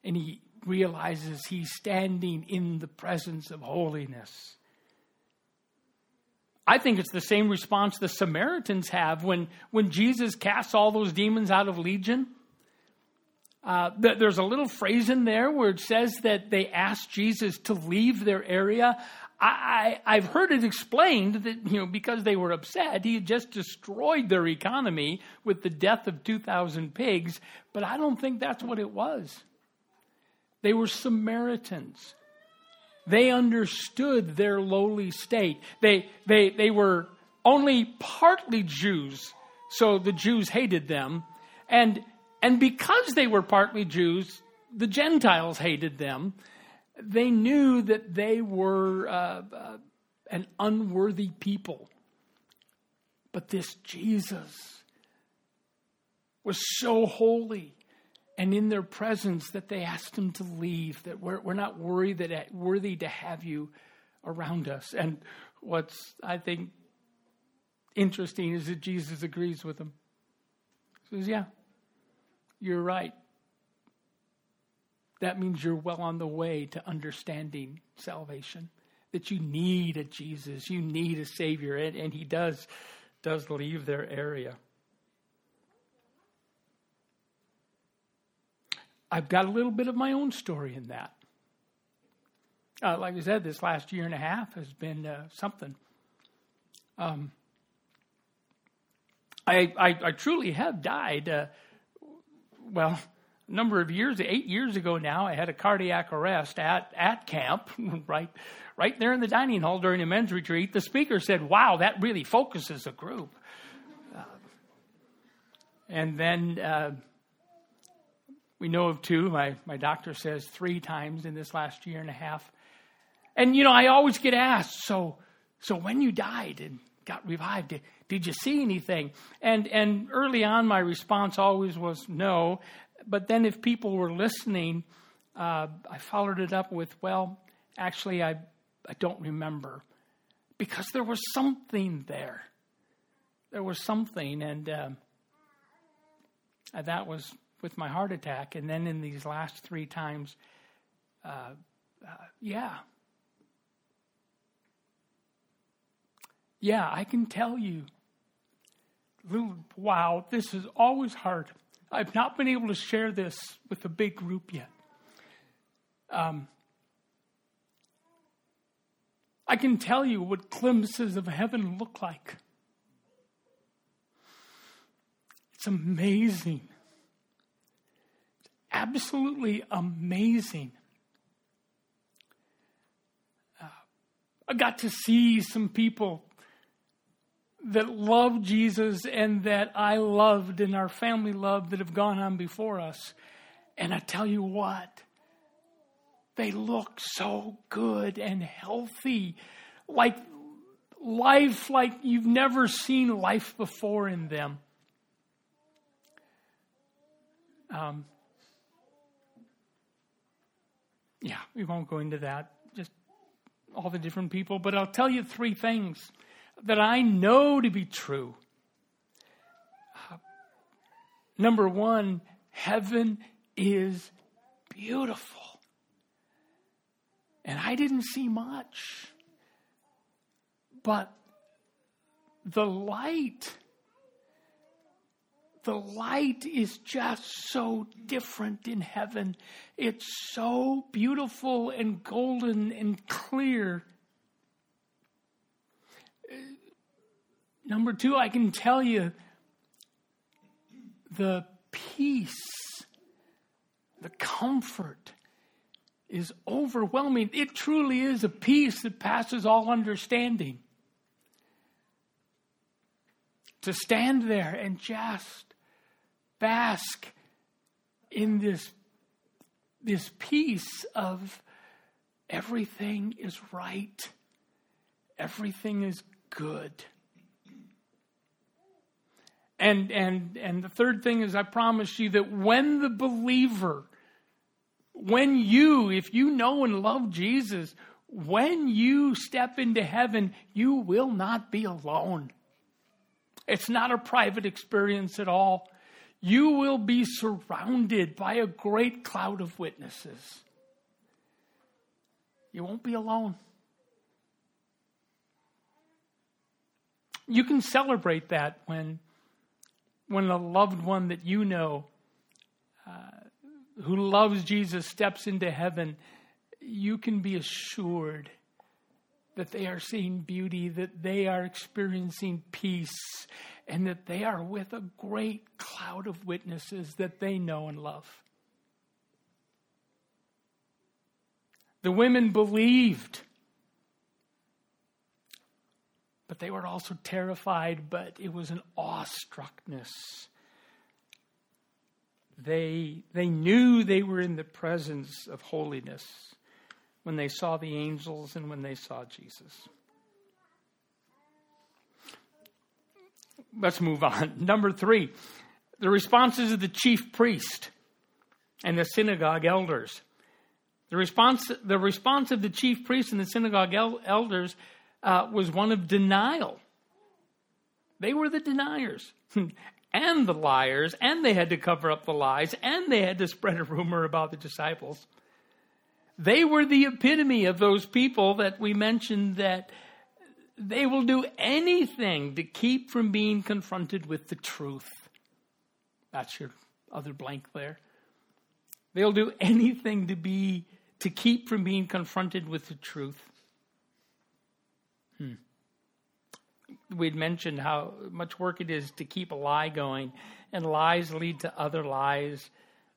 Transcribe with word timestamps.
and 0.03 0.17
he 0.17 0.41
realizes 0.65 1.45
he's 1.45 1.73
standing 1.73 2.45
in 2.49 2.79
the 2.79 2.89
presence 2.89 3.51
of 3.51 3.61
holiness. 3.61 4.55
I 6.67 6.77
think 6.77 6.99
it's 6.99 7.13
the 7.13 7.21
same 7.21 7.47
response 7.47 7.97
the 7.97 8.09
Samaritans 8.09 8.89
have 8.89 9.23
when, 9.23 9.47
when 9.71 9.91
Jesus 9.91 10.35
casts 10.35 10.75
all 10.75 10.91
those 10.91 11.13
demons 11.13 11.49
out 11.49 11.69
of 11.69 11.77
Legion. 11.77 12.27
Uh, 13.63 13.91
there's 13.97 14.39
a 14.39 14.43
little 14.43 14.67
phrase 14.67 15.09
in 15.09 15.23
there 15.23 15.49
where 15.49 15.69
it 15.69 15.79
says 15.79 16.13
that 16.23 16.49
they 16.49 16.67
asked 16.67 17.09
Jesus 17.09 17.57
to 17.59 17.73
leave 17.73 18.25
their 18.25 18.43
area. 18.43 18.97
I, 19.39 19.99
I've 20.05 20.27
heard 20.27 20.51
it 20.51 20.63
explained 20.63 21.43
that, 21.43 21.69
you 21.69 21.79
know, 21.79 21.85
because 21.85 22.23
they 22.23 22.35
were 22.35 22.51
upset, 22.51 23.03
he 23.03 23.15
had 23.15 23.25
just 23.25 23.51
destroyed 23.51 24.29
their 24.29 24.47
economy 24.47 25.21
with 25.43 25.63
the 25.63 25.69
death 25.69 26.07
of 26.07 26.23
2,000 26.23 26.93
pigs, 26.93 27.41
but 27.73 27.83
I 27.83 27.97
don't 27.97 28.19
think 28.19 28.39
that's 28.39 28.63
what 28.63 28.79
it 28.79 28.91
was. 28.91 29.37
They 30.61 30.73
were 30.73 30.87
Samaritans. 30.87 32.15
They 33.05 33.31
understood 33.31 34.37
their 34.37 34.61
lowly 34.61 35.11
state. 35.11 35.59
They, 35.81 36.09
they, 36.25 36.51
they 36.51 36.69
were 36.69 37.09
only 37.43 37.85
partly 37.99 38.63
Jews, 38.63 39.33
so 39.71 39.99
the 39.99 40.13
Jews 40.13 40.47
hated 40.47 40.87
them. 40.87 41.23
And 41.67 42.03
and 42.41 42.59
because 42.59 43.13
they 43.15 43.25
were 43.25 43.41
partly 43.41 43.85
Jews, 43.85 44.41
the 44.75 44.85
Gentiles 44.85 45.57
hated 45.57 45.97
them. 45.97 46.33
They 47.01 47.31
knew 47.31 47.81
that 47.83 48.13
they 48.13 48.41
were 48.41 49.07
uh, 49.07 49.41
uh, 49.51 49.77
an 50.29 50.47
unworthy 50.59 51.29
people. 51.39 51.89
But 53.31 53.47
this 53.47 53.73
Jesus 53.75 54.83
was 56.43 56.59
so 56.79 57.05
holy 57.05 57.73
and 58.37 58.53
in 58.53 58.69
their 58.69 58.83
presence 58.83 59.51
that 59.51 59.69
they 59.69 59.83
asked 59.83 60.17
him 60.17 60.31
to 60.33 60.43
leave, 60.43 61.01
that 61.03 61.19
we're, 61.19 61.39
we're 61.39 61.53
not 61.53 61.79
worried 61.79 62.17
that 62.19 62.53
worthy 62.53 62.95
to 62.97 63.07
have 63.07 63.43
you 63.43 63.69
around 64.25 64.67
us. 64.67 64.93
And 64.93 65.17
what's, 65.61 66.15
I 66.23 66.37
think, 66.37 66.69
interesting 67.95 68.53
is 68.53 68.67
that 68.67 68.81
Jesus 68.81 69.21
agrees 69.23 69.63
with 69.63 69.77
them. 69.77 69.93
He 71.09 71.17
says, 71.17 71.27
Yeah, 71.27 71.45
you're 72.59 72.81
right. 72.81 73.13
That 75.23 75.39
means 75.39 75.63
you're 75.63 75.73
well 75.73 76.01
on 76.01 76.17
the 76.17 76.27
way 76.27 76.65
to 76.65 76.85
understanding 76.85 77.79
salvation. 77.95 78.67
That 79.13 79.31
you 79.31 79.39
need 79.39 79.95
a 79.95 80.03
Jesus, 80.03 80.69
you 80.69 80.81
need 80.81 81.17
a 81.17 81.23
Savior, 81.23 81.77
and, 81.77 81.95
and 81.95 82.13
He 82.13 82.25
does, 82.25 82.67
does 83.21 83.49
leave 83.49 83.85
their 83.85 84.05
area. 84.09 84.57
I've 89.09 89.29
got 89.29 89.45
a 89.45 89.49
little 89.49 89.71
bit 89.71 89.87
of 89.87 89.95
my 89.95 90.11
own 90.11 90.33
story 90.33 90.75
in 90.75 90.87
that. 90.87 91.13
Uh, 92.81 92.97
like 92.97 93.15
I 93.15 93.21
said, 93.21 93.45
this 93.45 93.63
last 93.63 93.93
year 93.93 94.03
and 94.03 94.13
a 94.13 94.17
half 94.17 94.53
has 94.55 94.73
been 94.73 95.05
uh, 95.05 95.29
something. 95.33 95.73
Um, 96.97 97.31
I, 99.47 99.71
I, 99.77 99.97
I, 100.03 100.11
truly 100.11 100.51
have 100.51 100.81
died. 100.81 101.29
Uh, 101.29 101.45
well, 102.73 102.99
number 103.47 103.81
of 103.81 103.91
years, 103.91 104.19
eight 104.21 104.45
years 104.45 104.75
ago 104.75 104.97
now, 104.97 105.27
I 105.27 105.35
had 105.35 105.49
a 105.49 105.53
cardiac 105.53 106.13
arrest 106.13 106.59
at, 106.59 106.93
at 106.95 107.27
camp, 107.27 107.69
right, 108.07 108.29
right 108.77 108.99
there 108.99 109.13
in 109.13 109.19
the 109.19 109.27
dining 109.27 109.61
hall 109.61 109.79
during 109.79 110.01
a 110.01 110.05
men's 110.05 110.31
retreat. 110.31 110.73
The 110.73 110.81
speaker 110.81 111.19
said, 111.19 111.47
Wow, 111.47 111.77
that 111.77 112.01
really 112.01 112.23
focuses 112.23 112.87
a 112.87 112.91
group. 112.91 113.33
Uh, 114.15 114.23
and 115.89 116.19
then 116.19 116.59
uh, 116.59 116.91
we 118.59 118.69
know 118.69 118.87
of 118.87 119.01
two, 119.01 119.29
my, 119.29 119.55
my 119.65 119.77
doctor 119.77 120.13
says 120.13 120.45
three 120.45 120.79
times 120.79 121.25
in 121.25 121.33
this 121.33 121.53
last 121.53 121.85
year 121.85 121.99
and 121.99 122.09
a 122.09 122.13
half. 122.13 122.49
And, 123.35 123.55
you 123.55 123.63
know, 123.63 123.71
I 123.71 123.87
always 123.87 124.19
get 124.19 124.33
asked, 124.33 124.83
so, 124.83 125.17
so 125.59 125.75
when 125.75 126.01
you 126.01 126.11
died 126.11 126.61
and 126.61 126.79
got 127.03 127.27
revived, 127.27 127.69
did, 127.69 127.81
did 128.07 128.27
you 128.27 128.31
see 128.31 128.61
anything? 128.61 129.11
And, 129.41 129.67
and 129.67 130.07
early 130.11 130.43
on, 130.43 130.67
my 130.67 130.79
response 130.79 131.39
always 131.39 131.77
was 131.77 132.07
no. 132.07 132.61
But 133.07 133.27
then, 133.27 133.45
if 133.45 133.61
people 133.61 133.91
were 133.91 134.11
listening, 134.11 134.83
uh, 135.35 135.67
I 135.89 135.97
followed 135.99 136.39
it 136.39 136.53
up 136.53 136.71
with, 136.71 136.95
well, 137.01 137.39
actually, 137.77 138.23
I, 138.23 138.37
I 138.87 138.93
don't 138.99 139.19
remember. 139.21 139.83
Because 140.57 140.87
there 140.93 141.03
was 141.03 141.19
something 141.33 142.05
there. 142.07 142.43
There 143.51 143.63
was 143.63 143.81
something. 143.83 144.41
And 144.41 144.69
uh, 144.69 144.89
that 146.73 147.07
was 147.07 147.33
with 147.61 147.77
my 147.77 147.87
heart 147.87 148.11
attack. 148.11 148.55
And 148.55 148.69
then 148.69 148.87
in 148.87 149.01
these 149.01 149.25
last 149.25 149.63
three 149.63 149.85
times, 149.85 150.35
uh, 151.25 151.51
uh 152.05 152.25
yeah, 152.39 152.77
Yeah, 156.63 156.89
I 156.89 157.03
can 157.03 157.25
tell 157.25 157.57
you. 157.57 157.83
Wow, 159.75 160.25
this 160.29 160.53
is 160.53 160.63
always 160.77 161.13
hard. 161.13 161.47
I've 161.93 162.15
not 162.15 162.37
been 162.37 162.47
able 162.47 162.69
to 162.69 162.75
share 162.75 163.11
this 163.11 163.37
with 163.69 163.85
a 163.85 163.89
big 163.89 164.15
group 164.15 164.51
yet. 164.51 164.69
Um, 166.09 166.47
I 169.47 169.55
can 169.55 169.77
tell 169.77 170.03
you 170.03 170.21
what 170.21 170.49
glimpses 170.49 171.15
of 171.17 171.27
heaven 171.27 171.77
look 171.77 172.01
like. 172.01 172.37
It's 175.53 175.67
amazing. 175.67 176.67
It's 178.39 178.49
absolutely 178.71 179.63
amazing. 179.69 180.71
Uh, 183.61 183.67
I 184.47 184.53
got 184.55 184.79
to 184.79 184.89
see 184.89 185.41
some 185.41 185.69
people 185.69 186.25
that 187.65 187.89
love 187.89 188.41
Jesus 188.41 189.05
and 189.05 189.43
that 189.43 189.71
I 189.75 189.97
loved 189.97 190.59
and 190.59 190.75
our 190.75 190.89
family 190.89 191.33
loved 191.33 191.71
that 191.71 191.79
have 191.79 191.93
gone 191.93 192.19
on 192.19 192.37
before 192.37 192.79
us. 192.79 193.13
And 193.77 193.93
I 193.93 193.99
tell 193.99 194.25
you 194.25 194.43
what, 194.43 195.01
they 196.35 196.51
look 196.51 196.99
so 196.99 197.57
good 197.69 198.19
and 198.19 198.43
healthy, 198.43 199.35
like 199.87 200.17
life 201.01 201.69
like 201.69 201.93
you've 202.03 202.25
never 202.25 202.67
seen 202.67 203.09
life 203.09 203.55
before 203.57 204.07
in 204.07 204.27
them. 204.27 204.59
Um, 207.69 208.05
yeah, 211.21 211.39
we 211.55 211.63
won't 211.63 211.87
go 211.87 211.99
into 211.99 212.19
that, 212.19 212.51
just 212.75 212.91
all 213.73 213.89
the 213.89 213.97
different 213.97 214.31
people, 214.31 214.59
but 214.59 214.75
I'll 214.75 214.85
tell 214.85 215.09
you 215.09 215.23
three 215.23 215.53
things 215.53 216.11
that 216.65 216.79
I 216.79 217.01
know 217.01 217.59
to 217.61 217.69
be 217.69 217.85
true. 217.85 218.35
Number 221.37 221.67
one, 221.67 222.21
heaven 222.51 223.17
is 223.57 224.11
beautiful. 224.69 225.41
And 227.43 227.59
I 227.59 227.75
didn't 227.75 228.03
see 228.03 228.29
much. 228.29 229.11
But 230.83 231.11
the 232.45 232.65
light, 232.65 233.57
the 235.63 235.75
light 235.75 236.45
is 236.45 236.77
just 236.77 237.23
so 237.49 237.87
different 238.05 238.67
in 238.67 238.81
heaven. 238.81 239.35
It's 239.77 240.05
so 240.31 240.85
beautiful 240.91 241.69
and 241.69 242.03
golden 242.03 242.71
and 242.71 243.05
clear. 243.07 243.83
Number 247.65 247.93
two, 247.93 248.15
I 248.15 248.29
can 248.29 248.51
tell 248.51 248.83
you 248.83 249.11
the 251.11 251.45
peace, 251.71 252.35
the 254.01 254.09
comfort 254.09 255.13
is 256.09 256.33
overwhelming. 256.47 257.29
It 257.33 257.55
truly 257.55 258.01
is 258.01 258.23
a 258.23 258.29
peace 258.29 258.81
that 258.83 258.99
passes 258.99 259.45
all 259.45 259.69
understanding. 259.69 260.59
To 263.61 263.73
stand 263.73 264.29
there 264.29 264.53
and 264.53 264.77
just 264.77 265.55
bask 266.39 267.07
in 268.11 268.39
this, 268.39 268.71
this 269.81 270.11
peace 270.19 270.85
of 270.93 271.41
everything 272.29 273.15
is 273.17 273.39
right, 273.53 274.09
everything 275.17 275.83
is 275.83 276.03
good. 276.29 276.83
And, 279.63 279.93
and, 279.93 280.37
and 280.37 280.61
the 280.61 280.67
third 280.67 281.03
thing 281.03 281.21
is, 281.21 281.35
I 281.35 281.43
promise 281.43 281.97
you 281.97 282.09
that 282.09 282.29
when 282.29 282.81
the 282.81 282.89
believer, 282.89 283.85
when 284.91 285.37
you, 285.37 285.89
if 285.89 286.13
you 286.13 286.31
know 286.31 286.65
and 286.65 286.81
love 286.81 287.09
Jesus, 287.09 287.73
when 288.09 288.67
you 288.67 289.15
step 289.15 289.59
into 289.59 289.81
heaven, 289.81 290.33
you 290.51 290.73
will 290.73 291.09
not 291.09 291.49
be 291.49 291.63
alone. 291.63 292.33
It's 293.47 293.69
not 293.69 293.89
a 293.89 293.97
private 293.97 294.45
experience 294.45 295.17
at 295.17 295.29
all. 295.29 295.71
You 296.19 296.49
will 296.49 296.77
be 296.77 297.05
surrounded 297.05 298.17
by 298.17 298.33
a 298.33 298.47
great 298.47 299.05
cloud 299.05 299.39
of 299.39 299.57
witnesses. 299.57 300.41
You 302.51 302.65
won't 302.65 302.83
be 302.83 302.95
alone. 302.95 303.35
You 307.27 307.45
can 307.45 307.61
celebrate 307.61 308.27
that 308.27 308.59
when, 308.65 308.99
when 310.13 310.29
a 310.29 310.37
loved 310.37 310.81
one 310.81 311.09
that 311.09 311.25
you 311.25 311.43
know 311.43 311.85
uh, 312.87 313.81
who 313.83 313.95
loves 313.95 314.43
Jesus 314.43 314.85
steps 314.85 315.27
into 315.27 315.49
heaven. 315.49 315.97
You 316.59 316.97
can 316.97 317.19
be 317.19 317.35
assured 317.35 318.29
that 319.35 319.51
they 319.51 319.65
are 319.65 319.79
seeing 319.79 320.19
beauty, 320.19 320.69
that 320.69 321.01
they 321.01 321.27
are 321.27 321.43
experiencing 321.43 322.43
peace, 322.51 323.27
and 323.67 323.87
that 323.87 324.05
they 324.05 324.23
are 324.23 324.43
with 324.43 324.73
a 324.73 324.83
great 324.97 325.57
cloud 325.57 326.07
of 326.07 326.25
witnesses 326.25 326.95
that 326.95 327.19
they 327.19 327.39
know 327.39 327.67
and 327.67 327.79
love. 327.79 328.05
The 331.81 331.91
women 331.91 332.31
believed, 332.31 333.21
but 336.27 336.39
they 336.39 336.51
were 336.51 336.65
also 336.65 336.97
terrified, 337.03 337.89
but 337.89 338.17
it 338.19 338.33
was 338.33 338.49
an 338.49 338.61
awestruckness. 338.77 340.27
They, 342.37 343.03
they 343.13 343.27
knew 343.27 343.83
they 343.83 344.03
were 344.03 344.19
in 344.19 344.35
the 344.35 344.43
presence 344.43 345.27
of 345.27 345.41
holiness 345.41 346.05
when 347.03 347.15
they 347.15 347.27
saw 347.27 347.57
the 347.57 347.75
angels 347.75 348.35
and 348.35 348.49
when 348.49 348.61
they 348.61 348.75
saw 348.75 349.05
Jesus. 349.05 349.67
Let's 353.59 353.81
move 353.81 354.03
on. 354.03 354.33
Number 354.39 354.71
three, 354.71 355.11
the 355.79 355.89
responses 355.89 356.51
of 356.51 356.59
the 356.59 356.67
chief 356.67 357.11
priest 357.11 357.69
and 358.63 358.77
the 358.77 358.85
synagogue 358.85 359.45
elders. 359.45 360.01
The 360.89 360.97
response, 360.97 361.51
the 361.63 361.77
response 361.77 362.31
of 362.31 362.41
the 362.41 362.49
chief 362.49 362.85
priest 362.85 363.11
and 363.11 363.19
the 363.19 363.25
synagogue 363.25 363.73
el- 363.73 363.99
elders 364.05 364.55
uh, 365.03 365.27
was 365.31 365.51
one 365.51 365.71
of 365.71 365.87
denial. 365.87 366.59
They 367.99 368.13
were 368.13 368.29
the 368.29 368.39
deniers 368.39 369.11
and 369.93 370.27
the 370.27 370.33
liars, 370.33 370.95
and 370.99 371.23
they 371.23 371.33
had 371.33 371.49
to 371.49 371.57
cover 371.57 371.91
up 371.91 372.05
the 372.05 372.13
lies, 372.13 372.55
and 372.63 372.91
they 372.91 373.01
had 373.01 373.17
to 373.19 373.27
spread 373.27 373.59
a 373.59 373.63
rumor 373.63 374.03
about 374.03 374.31
the 374.31 374.37
disciples. 374.37 375.05
They 376.17 376.43
were 376.43 376.65
the 376.65 376.85
epitome 376.85 377.45
of 377.45 377.59
those 377.59 377.85
people 377.85 378.35
that 378.35 378.59
we 378.59 378.73
mentioned 378.73 379.37
that 379.37 379.71
they 380.57 380.85
will 380.85 381.03
do 381.03 381.25
anything 381.37 382.35
to 382.35 382.43
keep 382.43 382.91
from 382.91 383.11
being 383.11 383.41
confronted 383.41 384.05
with 384.05 384.27
the 384.27 384.35
truth. 384.35 385.09
That's 386.11 386.39
your 386.39 386.51
other 386.91 387.13
blank 387.13 387.47
there. 387.53 387.79
They'll 388.93 389.11
do 389.11 389.33
anything 389.39 390.07
to 390.07 390.15
be 390.15 390.65
to 390.99 391.09
keep 391.09 391.49
from 391.49 391.63
being 391.63 391.87
confronted 391.87 392.47
with 392.47 392.67
the 392.67 392.75
truth. 392.75 393.21
Hmm. 395.23 396.95
We'd 396.95 397.15
mentioned 397.15 397.59
how 397.59 397.93
much 398.11 398.39
work 398.39 398.61
it 398.61 398.69
is 398.69 398.91
to 398.91 399.05
keep 399.05 399.31
a 399.31 399.35
lie 399.35 399.69
going, 399.69 400.11
and 400.51 400.65
lies 400.65 401.13
lead 401.13 401.39
to 401.41 401.59
other 401.59 401.83
lies 401.83 402.49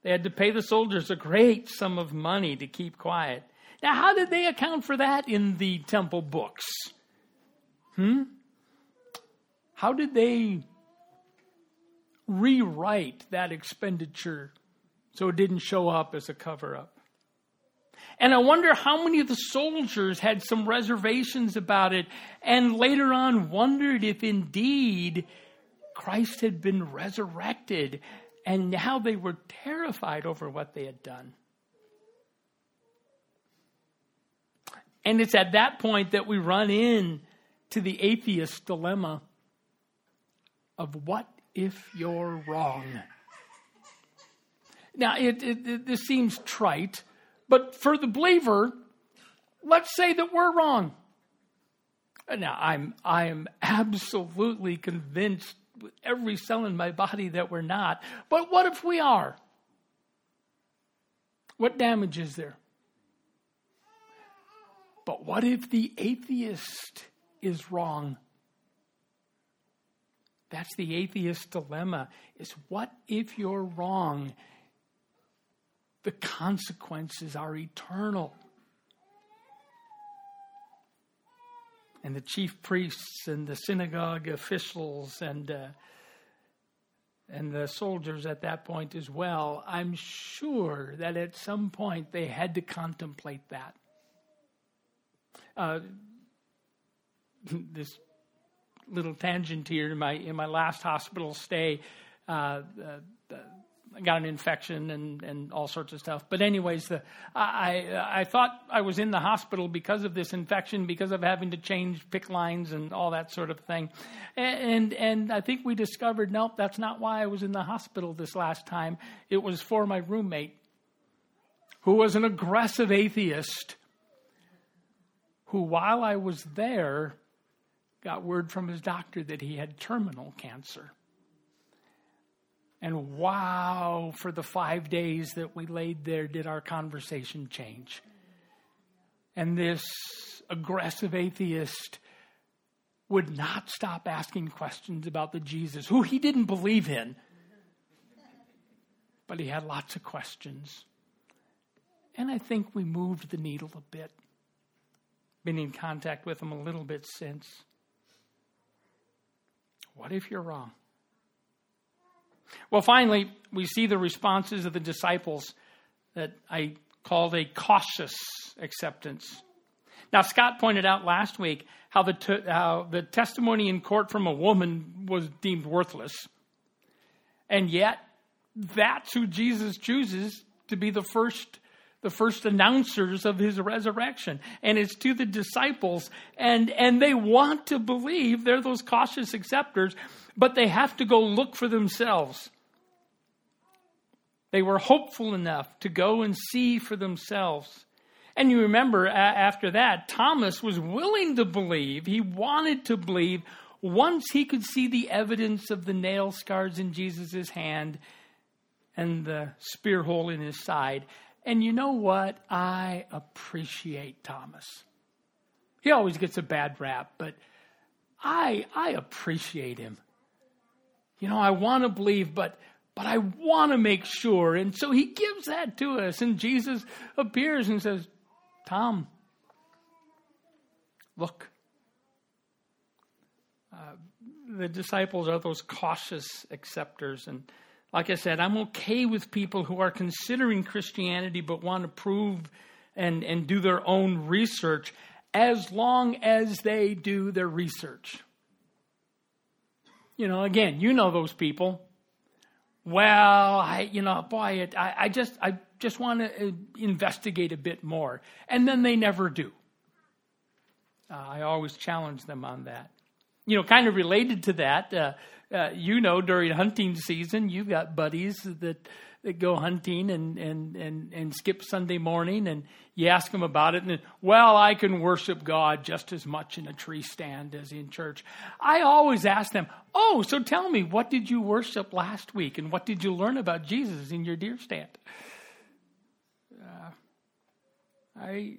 they 0.07 0.13
had 0.13 0.23
to 0.23 0.31
pay 0.31 0.53
the 0.53 0.63
soldiers 0.63 1.11
a 1.11 1.17
great 1.17 1.69
sum 1.69 1.99
of 1.99 2.13
money 2.13 2.55
to 2.55 2.69
keep 2.69 2.97
quiet. 2.97 3.43
Now, 3.83 3.97
how 3.97 4.15
did 4.15 4.31
they 4.31 4.47
account 4.47 4.85
for 4.85 4.97
that 4.97 5.29
in 5.29 5.57
the 5.57 5.81
temple 5.81 6.23
books? 6.23 6.65
Hmm? 7.97 8.23
How 9.75 9.93
did 9.93 10.15
they 10.15 10.63
rewrite 12.29 13.27
that 13.33 13.51
expenditure 13.51 14.53
so 15.11 15.31
it 15.31 15.35
didn't 15.35 15.59
show 15.59 15.89
up 15.89 16.15
as 16.15 16.29
a 16.29 16.35
cover 16.35 16.77
up? 16.77 16.96
And 18.19 18.33
I 18.33 18.39
wonder 18.39 18.75
how 18.75 19.05
many 19.05 19.21
of 19.21 19.29
the 19.29 19.35
soldiers 19.35 20.19
had 20.19 20.43
some 20.43 20.69
reservations 20.69 21.57
about 21.57 21.93
it 21.93 22.07
and 22.43 22.77
later 22.77 23.13
on 23.13 23.51
wondered 23.51 24.05
if 24.05 24.25
indeed 24.25 25.27
Christ 25.95 26.41
had 26.41 26.61
been 26.61 26.93
resurrected 26.93 28.01
and 28.47 28.71
now 28.71 28.99
they 28.99 29.17
were 29.17 29.37
terrified 29.65 30.25
over 30.25 30.49
what 30.49 30.73
they 30.73 30.85
had 30.85 31.03
done. 31.03 31.35
And 35.05 35.21
it's 35.21 35.35
at 35.35 35.53
that 35.53 35.79
point 35.79 36.13
that 36.13 36.27
we 36.27 36.39
run 36.39 36.71
in 36.71 37.21
to 37.71 37.81
the 37.81 38.01
atheist 38.03 38.67
dilemma 38.67 39.23
of 40.79 41.07
what 41.07 41.29
if 41.55 41.89
you're 41.97 42.43
wrong? 42.47 42.85
Now, 44.97 45.17
it, 45.17 45.43
it, 45.43 45.67
it, 45.67 45.87
this 45.87 46.01
seems 46.01 46.39
trite, 46.39 47.03
but 47.49 47.75
for 47.75 47.97
the 47.97 48.07
believer, 48.07 48.73
let's 49.63 49.95
say 49.95 50.13
that 50.13 50.33
we're 50.33 50.55
wrong. 50.57 50.95
Now, 52.35 52.57
I'm, 52.59 52.95
I 53.05 53.27
am 53.27 53.47
absolutely 53.63 54.77
convinced 54.77 55.55
with 55.81 55.93
every 56.03 56.37
cell 56.37 56.65
in 56.65 56.77
my 56.77 56.91
body 56.91 57.29
that 57.31 57.51
we're 57.51 57.63
not. 57.63 58.03
But 58.29 58.51
what 58.51 58.67
if 58.67 58.83
we 58.83 58.99
are? 58.99 59.37
What 61.57 61.79
damage 61.79 62.19
is 62.19 62.37
there? 62.37 62.57
But 65.05 65.25
what 65.25 65.45
if 65.45 65.71
the 65.71 65.93
atheist 65.97 67.05
is 67.41 67.71
wrong? 67.71 68.17
That's 70.51 70.75
the 70.77 70.97
atheist 70.97 71.51
dilemma 71.51 72.09
is 72.39 72.53
what 72.69 72.91
if 73.07 73.39
you're 73.39 73.65
wrong? 73.65 74.35
The 76.07 76.13
consequences 76.13 77.35
are 77.35 77.57
eternal. 77.57 78.33
and 82.05 82.15
the 82.15 82.21
chief 82.21 82.63
priests 82.63 83.27
and 83.27 83.49
the 83.49 83.57
synagogue 83.57 84.29
officials 84.29 85.21
and 85.21 85.51
uh, 85.51 85.67
and 87.29 87.51
the 87.51 87.67
soldiers 87.67 88.25
at 88.25 88.43
that 88.43 88.65
point 88.65 88.95
as 88.95 89.11
well. 89.11 89.65
I'm 89.67 89.97
sure 89.97 90.95
that 90.99 91.17
at 91.17 91.35
some 91.35 91.71
point 91.71 92.13
they 92.13 92.27
had 92.27 92.55
to 92.55 92.61
contemplate 92.61 93.49
that. 93.49 93.75
Uh, 95.57 95.81
this 97.73 97.99
little 98.89 99.15
tangent 99.15 99.67
here 99.67 99.91
in 99.91 99.99
my 99.99 100.13
in 100.13 100.37
my 100.37 100.47
last 100.47 100.85
hospital 100.85 101.35
stay, 101.35 101.81
uh, 102.29 102.63
uh, 102.81 103.01
got 104.05 104.19
an 104.19 104.25
infection 104.25 104.91
and, 104.91 105.23
and 105.23 105.53
all 105.53 105.69
sorts 105.69 105.93
of 105.93 106.01
stuff. 106.01 106.25
But 106.29 106.43
anyways, 106.43 106.89
the, 106.89 107.03
I, 107.35 108.21
I 108.21 108.25
thought 108.25 108.51
I 108.71 108.83
was 108.83 108.99
in 108.99 109.11
the 109.11 109.21
hospital 109.21 109.69
because 109.69 110.05
of 110.05 110.15
this 110.15 110.33
infection, 110.33 110.87
because 110.87 111.13
of 111.13 111.23
having 111.23 111.53
to 111.53 111.57
change 111.57 112.09
PICC 112.11 112.31
lines 112.31 112.73
and 112.73 112.93
all 112.93 113.13
that 113.13 113.33
sort 113.33 113.51
of 113.51 113.61
thing. 113.61 113.91
And, 114.37 114.93
and 114.95 115.33
I 115.33 115.41
think 115.41 115.63
we 115.65 115.75
discovered, 115.75 116.31
nope, 116.33 116.53
that's 116.57 116.79
not 116.79 117.01
why 117.01 117.23
I 117.23 117.27
was 117.27 117.43
in 117.43 117.53
the 117.53 117.63
hospital 117.63 118.13
this 118.13 118.37
last 118.37 118.67
time. 118.67 118.99
It 119.31 119.43
was 119.43 119.61
for 119.61 119.87
my 119.87 119.99
roommate, 119.99 120.57
who 121.83 121.95
was 121.95 122.17
an 122.17 122.25
aggressive 122.25 122.91
atheist, 122.91 123.77
who 125.47 125.63
while 125.63 126.03
I 126.03 126.17
was 126.17 126.43
there, 126.55 127.15
got 128.03 128.23
word 128.23 128.51
from 128.51 128.69
his 128.69 128.81
doctor 128.81 129.23
that 129.25 129.41
he 129.41 129.57
had 129.57 129.79
terminal 129.79 130.33
cancer. 130.37 130.93
And 132.83 133.17
wow, 133.17 134.13
for 134.17 134.31
the 134.31 134.43
five 134.43 134.91
days 134.91 135.33
that 135.37 135.57
we 135.57 135.67
laid 135.67 136.05
there, 136.05 136.29
did 136.29 136.47
our 136.47 136.61
conversation 136.61 137.49
change. 137.49 138.03
And 139.35 139.57
this 139.57 139.83
aggressive 140.49 141.15
atheist 141.15 141.99
would 143.09 143.37
not 143.37 143.71
stop 143.71 144.07
asking 144.07 144.49
questions 144.49 145.07
about 145.07 145.33
the 145.33 145.41
Jesus 145.41 145.87
who 145.87 146.03
he 146.03 146.19
didn't 146.19 146.45
believe 146.45 146.89
in. 146.89 147.17
But 149.27 149.41
he 149.41 149.47
had 149.47 149.65
lots 149.65 149.97
of 149.97 150.03
questions. 150.03 150.85
And 152.15 152.31
I 152.31 152.39
think 152.39 152.69
we 152.75 152.85
moved 152.85 153.31
the 153.31 153.37
needle 153.37 153.71
a 153.75 153.81
bit. 153.91 154.11
Been 155.45 155.59
in 155.59 155.73
contact 155.73 156.27
with 156.27 156.41
him 156.41 156.53
a 156.53 156.63
little 156.63 156.85
bit 156.85 157.07
since. 157.07 157.47
What 159.95 160.13
if 160.13 160.31
you're 160.31 160.43
wrong? 160.43 160.73
Well, 162.71 162.83
finally, 162.83 163.31
we 163.53 163.67
see 163.67 163.87
the 163.87 163.99
responses 163.99 164.67
of 164.67 164.73
the 164.73 164.81
disciples 164.81 165.55
that 166.15 166.33
I 166.51 166.75
called 167.05 167.35
a 167.35 167.45
cautious 167.45 168.15
acceptance. 168.61 169.43
Now, 170.13 170.23
Scott 170.23 170.59
pointed 170.59 170.87
out 170.87 171.05
last 171.05 171.39
week 171.39 171.67
how 171.89 172.03
the, 172.03 172.13
t- 172.13 172.43
how 172.47 172.89
the 172.91 173.03
testimony 173.03 173.69
in 173.69 173.81
court 173.81 174.11
from 174.11 174.27
a 174.27 174.33
woman 174.33 175.07
was 175.09 175.29
deemed 175.41 175.67
worthless. 175.67 176.13
And 177.49 177.71
yet, 177.71 177.99
that's 178.57 179.13
who 179.13 179.27
Jesus 179.27 179.77
chooses 179.77 180.45
to 180.69 180.77
be 180.77 180.91
the 180.91 181.03
first 181.03 181.61
the 182.03 182.11
first 182.11 182.47
announcers 182.47 183.25
of 183.25 183.39
his 183.39 183.59
resurrection 183.59 184.39
and 184.63 184.79
it's 184.79 184.95
to 184.95 185.13
the 185.13 185.27
disciples 185.27 186.09
and 186.37 186.71
and 186.71 187.03
they 187.03 187.15
want 187.15 187.67
to 187.67 187.81
believe 187.81 188.45
they're 188.45 188.63
those 188.63 188.83
cautious 188.83 189.35
acceptors 189.35 189.97
but 190.37 190.55
they 190.55 190.69
have 190.69 190.97
to 190.99 191.05
go 191.05 191.21
look 191.21 191.57
for 191.57 191.69
themselves. 191.69 192.51
They 194.53 194.63
were 194.63 194.79
hopeful 194.79 195.35
enough 195.35 195.69
to 195.81 195.89
go 195.89 196.23
and 196.23 196.37
see 196.37 196.79
for 196.79 196.97
themselves. 196.97 197.87
And 198.37 198.51
you 198.51 198.63
remember 198.63 199.07
after 199.07 199.71
that, 199.73 200.09
Thomas 200.09 200.63
was 200.63 200.79
willing 200.79 201.37
to 201.37 201.45
believe. 201.45 202.07
He 202.07 202.21
wanted 202.21 202.85
to 202.87 202.97
believe 202.97 203.43
once 203.81 204.27
he 204.31 204.45
could 204.45 204.63
see 204.63 204.89
the 204.89 205.11
evidence 205.11 205.71
of 205.71 205.85
the 205.85 205.95
nail 205.95 206.33
scars 206.33 206.79
in 206.79 206.93
Jesus' 206.93 207.51
hand 207.51 207.99
and 208.97 209.25
the 209.25 209.53
spear 209.59 210.03
hole 210.03 210.29
in 210.29 210.41
his 210.41 210.63
side. 210.63 211.07
And 211.45 211.63
you 211.63 211.73
know 211.73 211.93
what? 211.93 212.39
I 212.51 213.07
appreciate 213.11 214.23
Thomas. 214.23 214.85
He 215.81 215.93
always 215.93 216.19
gets 216.19 216.37
a 216.37 216.43
bad 216.43 216.77
rap, 216.79 217.13
but 217.17 217.35
I, 218.23 218.67
I 218.75 218.91
appreciate 218.91 219.79
him 219.79 219.99
you 221.19 221.29
know, 221.29 221.39
I 221.39 221.51
want 221.51 221.85
to 221.85 221.89
believe, 221.89 222.35
but 222.35 222.59
but 222.95 223.05
I 223.05 223.19
want 223.19 223.73
to 223.73 223.79
make 223.79 224.07
sure. 224.07 224.57
And 224.57 224.75
so 224.75 224.91
he 224.91 225.05
gives 225.05 225.47
that 225.47 225.77
to 225.79 226.01
us. 226.01 226.23
And 226.23 226.39
Jesus 226.39 226.85
appears 227.19 227.69
and 227.69 227.81
says, 227.83 228.09
Tom, 228.67 229.07
look. 231.17 231.49
Uh, 233.71 233.97
the 234.49 234.69
disciples 234.69 235.29
are 235.29 235.39
those 235.39 235.61
cautious 235.61 236.47
acceptors. 236.51 237.27
And 237.29 237.43
like 237.93 238.09
I 238.09 238.15
said, 238.15 238.41
I'm 238.41 238.57
okay 238.59 239.05
with 239.05 239.31
people 239.31 239.65
who 239.65 239.81
are 239.81 239.91
considering 239.91 240.65
Christianity 240.65 241.43
but 241.43 241.63
want 241.63 241.83
to 241.83 241.89
prove 241.89 242.51
and, 242.97 243.23
and 243.23 243.47
do 243.47 243.61
their 243.61 243.87
own 243.87 244.27
research 244.27 244.95
as 245.35 245.71
long 245.71 246.17
as 246.25 246.61
they 246.61 246.95
do 246.95 247.31
their 247.31 247.49
research. 247.49 248.23
You 250.17 250.29
know, 250.29 250.45
again, 250.45 250.81
you 250.81 250.93
know 250.93 251.11
those 251.11 251.33
people. 251.33 251.83
Well, 252.85 253.59
I, 253.59 253.89
you 253.93 254.03
know, 254.03 254.25
boy, 254.29 254.61
it, 254.61 254.77
I, 254.77 254.95
I 254.97 255.09
just, 255.09 255.35
I 255.43 255.59
just 255.79 255.99
want 255.99 256.21
to 256.21 256.49
uh, 256.49 256.51
investigate 256.79 257.53
a 257.53 257.57
bit 257.57 257.83
more, 257.83 258.23
and 258.49 258.67
then 258.67 258.83
they 258.83 258.97
never 258.97 259.29
do. 259.29 259.53
Uh, 261.11 261.15
I 261.17 261.43
always 261.43 261.77
challenge 261.77 262.25
them 262.25 262.45
on 262.45 262.65
that. 262.65 262.91
You 263.45 263.57
know, 263.57 263.65
kind 263.65 263.87
of 263.87 263.95
related 263.95 264.45
to 264.45 264.53
that, 264.55 264.95
uh, 264.95 265.13
uh, 265.55 265.71
you 265.75 266.01
know, 266.01 266.21
during 266.21 266.53
hunting 266.53 266.97
season, 266.97 267.49
you've 267.49 267.69
got 267.69 267.95
buddies 267.95 268.37
that 268.61 268.89
that 269.27 269.41
go 269.41 269.57
hunting 269.57 270.09
and, 270.09 270.39
and, 270.39 270.77
and, 270.77 271.13
and 271.13 271.35
skip 271.35 271.61
Sunday 271.65 271.99
morning, 271.99 272.47
and 272.47 272.63
you 272.95 273.09
ask 273.09 273.33
them 273.33 273.43
about 273.43 273.75
it, 273.75 273.83
and 273.83 273.99
well, 274.23 274.57
I 274.57 274.77
can 274.77 275.01
worship 275.01 275.43
God 275.43 275.83
just 275.83 276.13
as 276.13 276.25
much 276.25 276.59
in 276.59 276.69
a 276.69 276.73
tree 276.73 277.03
stand 277.03 277.57
as 277.57 277.73
in 277.73 277.91
church. 277.91 278.25
I 278.61 278.83
always 278.83 279.27
ask 279.27 279.53
them, 279.53 279.67
oh, 279.93 280.23
so 280.23 280.39
tell 280.39 280.71
me, 280.71 280.85
what 280.85 281.11
did 281.11 281.29
you 281.29 281.41
worship 281.41 281.93
last 281.93 282.37
week, 282.37 282.57
and 282.57 282.71
what 282.71 282.87
did 282.87 283.03
you 283.03 283.13
learn 283.13 283.37
about 283.37 283.65
Jesus 283.65 284.13
in 284.13 284.25
your 284.25 284.37
deer 284.37 284.59
stand? 284.59 284.97
Uh, 286.63 286.91
I, 288.17 288.59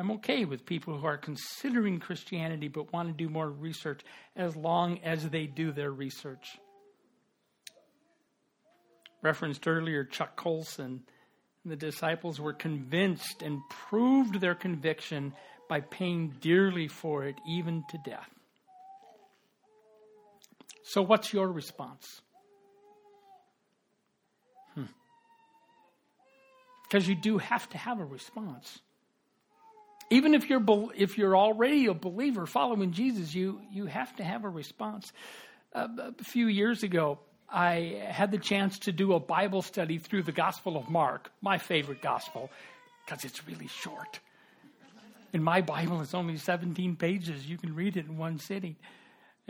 I'm 0.00 0.10
okay 0.12 0.44
with 0.44 0.66
people 0.66 0.98
who 0.98 1.06
are 1.06 1.18
considering 1.18 2.00
Christianity 2.00 2.68
but 2.68 2.92
want 2.92 3.08
to 3.08 3.14
do 3.14 3.28
more 3.28 3.48
research 3.48 4.00
as 4.34 4.56
long 4.56 4.98
as 5.04 5.28
they 5.28 5.46
do 5.46 5.70
their 5.70 5.92
research 5.92 6.58
referenced 9.22 9.66
earlier, 9.66 10.04
Chuck 10.04 10.36
Colson. 10.36 11.02
The 11.64 11.76
disciples 11.76 12.40
were 12.40 12.52
convinced 12.52 13.42
and 13.42 13.60
proved 13.68 14.40
their 14.40 14.54
conviction 14.54 15.34
by 15.68 15.80
paying 15.80 16.34
dearly 16.40 16.88
for 16.88 17.24
it, 17.24 17.36
even 17.46 17.84
to 17.90 17.98
death. 18.04 18.28
So, 20.82 21.02
what's 21.02 21.32
your 21.32 21.48
response? 21.48 22.22
Because 26.88 27.04
hmm. 27.04 27.10
you 27.10 27.16
do 27.16 27.38
have 27.38 27.68
to 27.70 27.78
have 27.78 28.00
a 28.00 28.04
response. 28.04 28.80
Even 30.10 30.34
if 30.34 30.50
you're, 30.50 30.62
if 30.96 31.16
you're 31.16 31.36
already 31.36 31.86
a 31.86 31.94
believer 31.94 32.44
following 32.46 32.92
Jesus, 32.92 33.34
you, 33.34 33.60
you 33.72 33.86
have 33.86 34.14
to 34.16 34.24
have 34.24 34.44
a 34.44 34.48
response. 34.48 35.12
Uh, 35.72 35.86
a 36.18 36.24
few 36.24 36.48
years 36.48 36.82
ago, 36.82 37.20
I 37.48 38.02
had 38.08 38.32
the 38.32 38.38
chance 38.38 38.80
to 38.80 38.92
do 38.92 39.14
a 39.14 39.20
Bible 39.20 39.62
study 39.62 39.98
through 39.98 40.24
the 40.24 40.32
Gospel 40.32 40.76
of 40.76 40.88
Mark, 40.88 41.30
my 41.40 41.58
favorite 41.58 42.02
gospel, 42.02 42.50
because 43.04 43.24
it's 43.24 43.46
really 43.46 43.68
short. 43.68 44.20
In 45.32 45.42
my 45.42 45.60
Bible, 45.60 46.00
it's 46.00 46.14
only 46.14 46.36
17 46.36 46.96
pages. 46.96 47.46
You 47.46 47.56
can 47.56 47.74
read 47.74 47.96
it 47.96 48.06
in 48.06 48.18
one 48.18 48.38
sitting. 48.38 48.76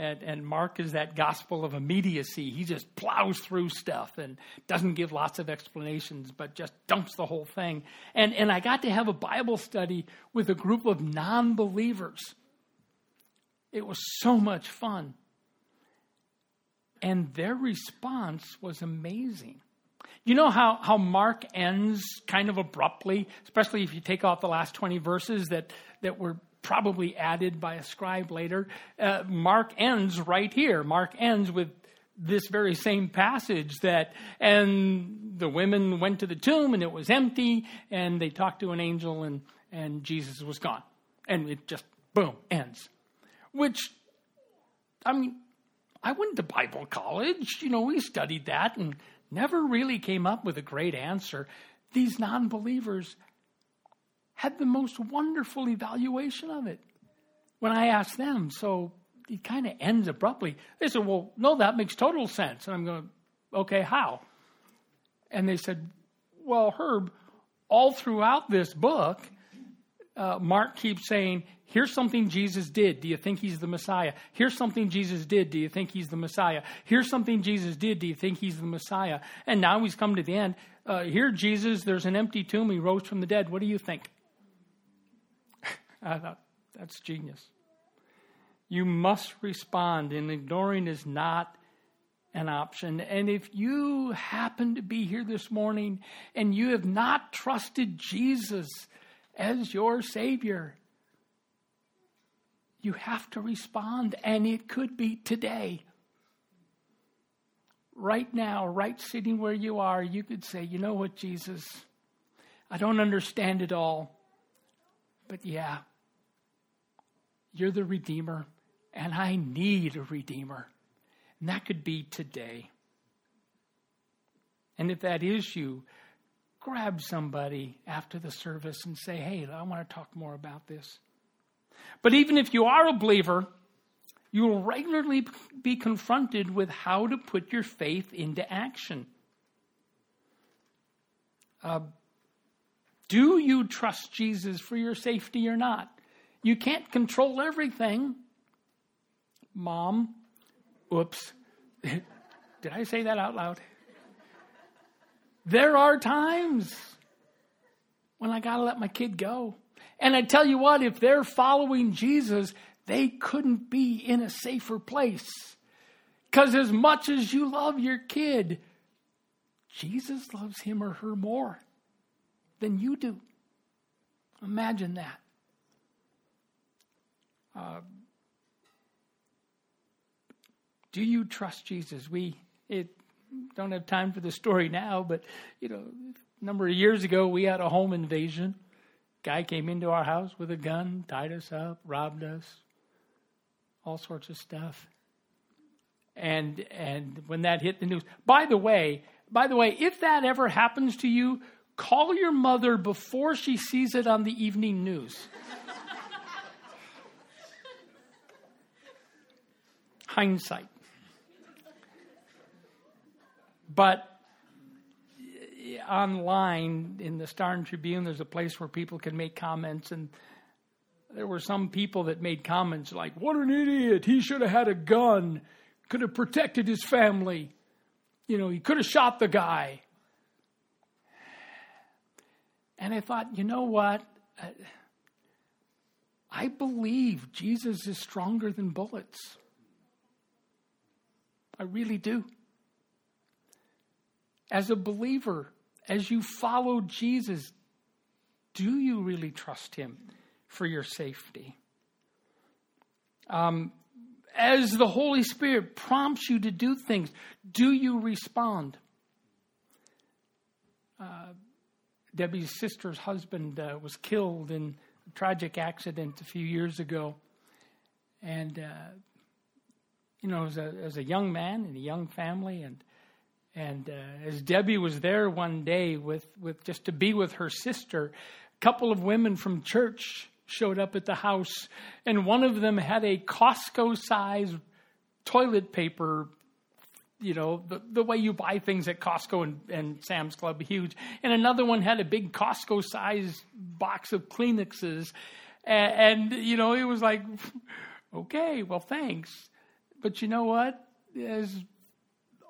And, 0.00 0.22
and, 0.22 0.46
Mark 0.46 0.80
is 0.80 0.92
that 0.92 1.14
gospel 1.14 1.62
of 1.62 1.74
immediacy. 1.74 2.48
He 2.48 2.64
just 2.64 2.96
plows 2.96 3.38
through 3.38 3.68
stuff 3.68 4.16
and 4.16 4.38
doesn't 4.66 4.94
give 4.94 5.12
lots 5.12 5.38
of 5.38 5.50
explanations, 5.50 6.32
but 6.32 6.54
just 6.54 6.72
dumps 6.86 7.16
the 7.16 7.26
whole 7.26 7.44
thing. 7.44 7.82
And, 8.14 8.32
and 8.32 8.50
I 8.50 8.60
got 8.60 8.80
to 8.82 8.90
have 8.90 9.08
a 9.08 9.12
Bible 9.12 9.58
study 9.58 10.06
with 10.32 10.48
a 10.48 10.54
group 10.54 10.86
of 10.86 11.02
non 11.02 11.54
believers. 11.54 12.34
It 13.72 13.86
was 13.86 13.98
so 14.20 14.38
much 14.38 14.70
fun. 14.70 15.12
And 17.02 17.34
their 17.34 17.54
response 17.54 18.56
was 18.62 18.80
amazing. 18.80 19.60
You 20.24 20.34
know 20.34 20.48
how, 20.48 20.78
how 20.80 20.96
Mark 20.96 21.44
ends 21.52 22.02
kind 22.26 22.48
of 22.48 22.56
abruptly, 22.56 23.28
especially 23.44 23.82
if 23.82 23.92
you 23.92 24.00
take 24.00 24.24
off 24.24 24.40
the 24.40 24.48
last 24.48 24.74
20 24.74 24.96
verses 24.96 25.48
that, 25.48 25.74
that 26.00 26.18
were 26.18 26.38
probably 26.70 27.16
added 27.16 27.58
by 27.58 27.74
a 27.74 27.82
scribe 27.82 28.30
later? 28.30 28.68
Uh, 28.96 29.24
Mark 29.26 29.72
ends 29.76 30.20
right 30.20 30.54
here. 30.54 30.84
Mark 30.84 31.16
ends 31.18 31.50
with 31.50 31.68
this 32.16 32.46
very 32.46 32.76
same 32.76 33.08
passage 33.08 33.80
that, 33.80 34.12
and 34.38 35.32
the 35.36 35.48
women 35.48 35.98
went 35.98 36.20
to 36.20 36.28
the 36.28 36.36
tomb 36.36 36.72
and 36.72 36.80
it 36.80 36.92
was 36.92 37.10
empty, 37.10 37.66
and 37.90 38.22
they 38.22 38.30
talked 38.30 38.60
to 38.60 38.70
an 38.70 38.78
angel 38.78 39.24
and, 39.24 39.40
and 39.72 40.04
Jesus 40.04 40.42
was 40.42 40.60
gone. 40.60 40.84
And 41.26 41.50
it 41.50 41.66
just, 41.66 41.82
boom, 42.14 42.36
ends. 42.52 42.88
Which, 43.50 43.90
I 45.04 45.12
mean, 45.12 45.40
I 46.04 46.12
went 46.12 46.36
to 46.36 46.44
Bible 46.44 46.86
college. 46.86 47.58
You 47.62 47.70
know, 47.70 47.80
we 47.80 47.98
studied 47.98 48.46
that 48.46 48.76
and 48.76 48.94
never 49.28 49.60
really 49.60 49.98
came 49.98 50.24
up 50.24 50.44
with 50.44 50.56
a 50.56 50.62
great 50.62 50.94
answer. 50.94 51.48
These 51.94 52.20
non 52.20 52.46
believers 52.46 53.16
had 54.40 54.58
the 54.58 54.64
most 54.64 54.98
wonderful 54.98 55.68
evaluation 55.68 56.50
of 56.50 56.66
it. 56.66 56.80
When 57.58 57.72
I 57.72 57.88
asked 57.88 58.16
them, 58.16 58.50
so 58.50 58.90
it 59.28 59.44
kind 59.44 59.66
of 59.66 59.74
ends 59.80 60.08
abruptly. 60.08 60.56
They 60.78 60.88
said, 60.88 61.04
Well, 61.04 61.30
no, 61.36 61.58
that 61.58 61.76
makes 61.76 61.94
total 61.94 62.26
sense. 62.26 62.66
And 62.66 62.74
I'm 62.74 62.84
going, 62.86 63.10
Okay, 63.54 63.82
how? 63.82 64.20
And 65.30 65.46
they 65.46 65.58
said, 65.58 65.90
Well, 66.42 66.70
Herb, 66.70 67.12
all 67.68 67.92
throughout 67.92 68.50
this 68.50 68.72
book, 68.72 69.20
uh, 70.16 70.38
Mark 70.40 70.76
keeps 70.76 71.06
saying, 71.06 71.42
Here's 71.66 71.92
something 71.92 72.30
Jesus 72.30 72.70
did. 72.70 73.02
Do 73.02 73.08
you 73.08 73.18
think 73.18 73.40
he's 73.40 73.58
the 73.58 73.66
Messiah? 73.66 74.14
Here's 74.32 74.56
something 74.56 74.88
Jesus 74.88 75.26
did. 75.26 75.50
Do 75.50 75.58
you 75.58 75.68
think 75.68 75.90
he's 75.90 76.08
the 76.08 76.16
Messiah? 76.16 76.62
Here's 76.86 77.10
something 77.10 77.42
Jesus 77.42 77.76
did. 77.76 77.98
Do 77.98 78.06
you 78.06 78.14
think 78.14 78.38
he's 78.38 78.58
the 78.58 78.66
Messiah? 78.66 79.20
And 79.46 79.60
now 79.60 79.80
he's 79.80 79.96
come 79.96 80.16
to 80.16 80.22
the 80.22 80.34
end. 80.34 80.54
Uh, 80.86 81.02
here, 81.02 81.30
Jesus, 81.30 81.84
there's 81.84 82.06
an 82.06 82.16
empty 82.16 82.42
tomb. 82.42 82.70
He 82.70 82.78
rose 82.78 83.02
from 83.02 83.20
the 83.20 83.26
dead. 83.26 83.50
What 83.50 83.60
do 83.60 83.66
you 83.66 83.76
think? 83.76 84.10
I 86.02 86.18
thought, 86.18 86.40
that's 86.78 87.00
genius. 87.00 87.40
You 88.68 88.84
must 88.84 89.34
respond, 89.42 90.12
and 90.12 90.30
ignoring 90.30 90.86
is 90.86 91.04
not 91.04 91.56
an 92.32 92.48
option. 92.48 93.00
And 93.00 93.28
if 93.28 93.50
you 93.52 94.12
happen 94.12 94.76
to 94.76 94.82
be 94.82 95.04
here 95.04 95.24
this 95.24 95.50
morning 95.50 96.00
and 96.34 96.54
you 96.54 96.70
have 96.70 96.84
not 96.84 97.32
trusted 97.32 97.98
Jesus 97.98 98.68
as 99.36 99.74
your 99.74 100.02
Savior, 100.02 100.74
you 102.80 102.92
have 102.92 103.28
to 103.30 103.40
respond, 103.40 104.14
and 104.24 104.46
it 104.46 104.68
could 104.68 104.96
be 104.96 105.16
today. 105.16 105.84
Right 107.94 108.32
now, 108.32 108.66
right 108.66 108.98
sitting 108.98 109.38
where 109.38 109.52
you 109.52 109.80
are, 109.80 110.02
you 110.02 110.22
could 110.22 110.44
say, 110.44 110.62
You 110.62 110.78
know 110.78 110.94
what, 110.94 111.16
Jesus? 111.16 111.66
I 112.70 112.78
don't 112.78 113.00
understand 113.00 113.60
it 113.60 113.72
all, 113.72 114.16
but 115.28 115.44
yeah, 115.44 115.78
you're 117.52 117.70
the 117.70 117.84
Redeemer, 117.84 118.46
and 118.92 119.12
I 119.14 119.36
need 119.36 119.96
a 119.96 120.02
Redeemer. 120.02 120.66
And 121.40 121.48
that 121.48 121.64
could 121.64 121.84
be 121.84 122.04
today. 122.04 122.70
And 124.78 124.90
if 124.90 125.00
that 125.00 125.22
is 125.22 125.54
you, 125.54 125.82
grab 126.60 127.00
somebody 127.02 127.78
after 127.86 128.18
the 128.18 128.30
service 128.30 128.84
and 128.84 128.96
say, 128.96 129.16
Hey, 129.16 129.46
I 129.50 129.62
want 129.62 129.88
to 129.88 129.94
talk 129.94 130.08
more 130.14 130.34
about 130.34 130.66
this. 130.66 130.98
But 132.02 132.14
even 132.14 132.38
if 132.38 132.54
you 132.54 132.64
are 132.64 132.88
a 132.88 132.92
believer, 132.92 133.46
you 134.32 134.46
will 134.46 134.62
regularly 134.62 135.26
be 135.62 135.76
confronted 135.76 136.54
with 136.54 136.68
how 136.68 137.06
to 137.06 137.18
put 137.18 137.52
your 137.52 137.62
faith 137.62 138.12
into 138.12 138.50
action. 138.50 139.06
Uh, 141.62 141.80
do 143.08 143.38
you 143.38 143.66
trust 143.66 144.12
Jesus 144.12 144.60
for 144.60 144.76
your 144.76 144.94
safety 144.94 145.48
or 145.48 145.56
not? 145.56 145.90
You 146.42 146.56
can't 146.56 146.90
control 146.90 147.40
everything. 147.40 148.14
Mom, 149.54 150.14
oops. 150.92 151.32
Did 151.82 152.72
I 152.72 152.84
say 152.84 153.04
that 153.04 153.18
out 153.18 153.34
loud? 153.34 153.60
There 155.46 155.76
are 155.76 155.98
times 155.98 156.74
when 158.18 158.30
I 158.30 158.40
got 158.40 158.58
to 158.58 158.62
let 158.62 158.78
my 158.78 158.88
kid 158.88 159.16
go. 159.16 159.56
And 159.98 160.14
I 160.14 160.22
tell 160.22 160.46
you 160.46 160.58
what, 160.58 160.82
if 160.82 161.00
they're 161.00 161.24
following 161.24 161.92
Jesus, 161.92 162.54
they 162.86 163.08
couldn't 163.08 163.70
be 163.70 163.96
in 163.96 164.22
a 164.22 164.30
safer 164.30 164.78
place. 164.78 165.56
Because 166.30 166.54
as 166.54 166.70
much 166.70 167.08
as 167.08 167.32
you 167.32 167.50
love 167.50 167.78
your 167.78 167.98
kid, 167.98 168.60
Jesus 169.68 170.32
loves 170.32 170.60
him 170.60 170.82
or 170.82 170.94
her 170.94 171.16
more 171.16 171.58
than 172.60 172.78
you 172.78 172.96
do. 172.96 173.16
Imagine 174.42 174.94
that. 174.94 175.20
Uh, 177.60 177.80
do 180.92 181.02
you 181.02 181.24
trust 181.24 181.66
Jesus? 181.66 182.10
We 182.10 182.36
it, 182.68 182.88
don't 183.54 183.72
have 183.72 183.86
time 183.86 184.12
for 184.12 184.20
the 184.20 184.30
story 184.30 184.68
now, 184.68 185.04
but 185.06 185.22
you 185.60 185.68
know, 185.68 185.82
a 186.40 186.44
number 186.44 186.66
of 186.66 186.74
years 186.74 187.04
ago, 187.04 187.28
we 187.28 187.44
had 187.44 187.60
a 187.60 187.68
home 187.68 187.92
invasion. 187.92 188.54
Guy 189.22 189.42
came 189.42 189.68
into 189.68 189.90
our 189.90 190.04
house 190.04 190.32
with 190.38 190.50
a 190.50 190.56
gun, 190.56 191.04
tied 191.06 191.32
us 191.32 191.52
up, 191.52 191.80
robbed 191.84 192.24
us, 192.24 192.44
all 193.84 193.98
sorts 193.98 194.30
of 194.30 194.38
stuff. 194.38 194.86
And 196.16 196.66
and 196.70 197.22
when 197.26 197.42
that 197.42 197.60
hit 197.60 197.80
the 197.80 197.86
news, 197.86 198.02
by 198.24 198.46
the 198.46 198.56
way, 198.56 199.04
by 199.30 199.48
the 199.48 199.56
way, 199.56 199.76
if 199.78 200.00
that 200.00 200.24
ever 200.24 200.48
happens 200.48 200.96
to 200.98 201.08
you, 201.08 201.42
call 201.76 202.14
your 202.14 202.32
mother 202.32 202.78
before 202.78 203.34
she 203.34 203.58
sees 203.58 203.94
it 203.94 204.06
on 204.06 204.24
the 204.24 204.32
evening 204.32 204.82
news. 204.82 205.28
Hindsight. 210.10 210.66
But 213.72 214.10
online 215.88 216.96
in 216.98 217.18
the 217.18 217.28
Star 217.28 217.52
and 217.52 217.64
Tribune, 217.64 218.02
there's 218.02 218.20
a 218.20 218.24
place 218.24 218.58
where 218.58 218.68
people 218.68 218.98
can 218.98 219.16
make 219.16 219.36
comments, 219.36 219.92
and 219.92 220.08
there 221.14 221.28
were 221.28 221.38
some 221.38 221.68
people 221.68 222.04
that 222.04 222.20
made 222.20 222.42
comments 222.42 222.92
like, 222.92 223.14
What 223.14 223.36
an 223.36 223.50
idiot! 223.50 224.04
He 224.04 224.20
should 224.20 224.40
have 224.40 224.50
had 224.50 224.66
a 224.66 224.74
gun, 224.74 225.42
could 225.88 226.00
have 226.00 226.14
protected 226.14 226.66
his 226.66 226.82
family. 226.82 227.54
You 228.26 228.38
know, 228.38 228.48
he 228.48 228.58
could 228.58 228.78
have 228.78 228.86
shot 228.86 229.20
the 229.20 229.28
guy. 229.28 229.82
And 232.78 232.92
I 232.92 233.00
thought, 233.00 233.38
you 233.38 233.44
know 233.44 233.62
what? 233.62 234.02
I 236.32 236.48
believe 236.48 237.30
Jesus 237.30 237.86
is 237.86 237.98
stronger 237.98 238.50
than 238.50 238.70
bullets. 238.70 239.36
I 241.60 241.64
really 241.64 241.98
do. 241.98 242.24
As 244.50 244.70
a 244.70 244.76
believer, 244.76 245.52
as 245.86 246.10
you 246.10 246.22
follow 246.22 246.80
Jesus, 246.80 247.52
do 248.54 248.78
you 248.78 249.02
really 249.02 249.30
trust 249.30 249.74
him 249.74 249.98
for 250.48 250.64
your 250.64 250.82
safety? 250.82 251.58
Um, 253.28 253.72
as 254.34 254.72
the 254.72 254.86
Holy 254.86 255.22
Spirit 255.22 255.76
prompts 255.76 256.30
you 256.30 256.38
to 256.40 256.50
do 256.50 256.76
things, 256.76 257.10
do 257.52 257.70
you 257.70 258.00
respond? 258.00 258.78
Uh, 260.98 261.34
Debbie's 262.14 262.58
sister's 262.58 262.96
husband 262.96 263.60
uh, 263.60 263.78
was 263.82 263.98
killed 263.98 264.50
in 264.50 264.76
a 265.06 265.10
tragic 265.10 265.58
accident 265.58 266.22
a 266.22 266.24
few 266.24 266.44
years 266.44 266.80
ago. 266.80 267.16
And, 268.22 268.58
uh, 268.58 268.94
you 270.22 270.28
know, 270.28 270.46
as 270.46 270.58
a, 270.58 270.72
as 270.84 270.96
a 270.96 271.02
young 271.02 271.32
man 271.32 271.64
in 271.64 271.76
a 271.76 271.80
young 271.80 272.06
family, 272.06 272.62
and 272.62 272.82
and 273.54 273.90
uh, 273.90 274.26
as 274.28 274.40
Debbie 274.42 274.78
was 274.78 275.00
there 275.00 275.28
one 275.28 275.64
day 275.64 275.96
with, 275.96 276.26
with 276.40 276.62
just 276.64 276.84
to 276.84 276.92
be 276.92 277.14
with 277.14 277.32
her 277.32 277.50
sister, 277.50 278.12
a 278.56 278.60
couple 278.60 278.92
of 278.92 279.02
women 279.02 279.36
from 279.36 279.62
church 279.62 280.30
showed 280.46 280.78
up 280.78 280.94
at 280.96 281.04
the 281.04 281.14
house, 281.14 281.68
and 282.06 282.24
one 282.24 282.44
of 282.44 282.60
them 282.60 282.76
had 282.76 283.04
a 283.04 283.16
Costco 283.16 283.96
size 283.96 284.54
toilet 285.24 285.72
paper. 285.72 286.28
You 287.22 287.34
know, 287.34 287.62
the, 287.68 287.82
the 287.92 288.02
way 288.02 288.16
you 288.16 288.32
buy 288.32 288.60
things 288.60 288.88
at 288.88 288.98
Costco 288.98 289.42
and, 289.42 289.60
and 289.68 290.04
Sam's 290.04 290.36
Club, 290.36 290.62
huge. 290.62 290.96
And 291.22 291.34
another 291.34 291.66
one 291.66 291.82
had 291.82 292.00
a 292.00 292.04
big 292.04 292.32
Costco 292.32 292.82
size 292.82 293.44
box 293.54 294.14
of 294.14 294.30
Kleenexes. 294.30 295.12
And, 295.64 296.32
and, 296.32 296.44
you 296.46 296.56
know, 296.56 296.72
it 296.72 296.84
was 296.84 297.02
like, 297.02 297.22
okay, 298.14 298.62
well, 298.62 298.80
thanks. 298.80 299.49
But 300.02 300.22
you 300.22 300.28
know 300.28 300.44
what? 300.44 300.86
As 301.26 301.54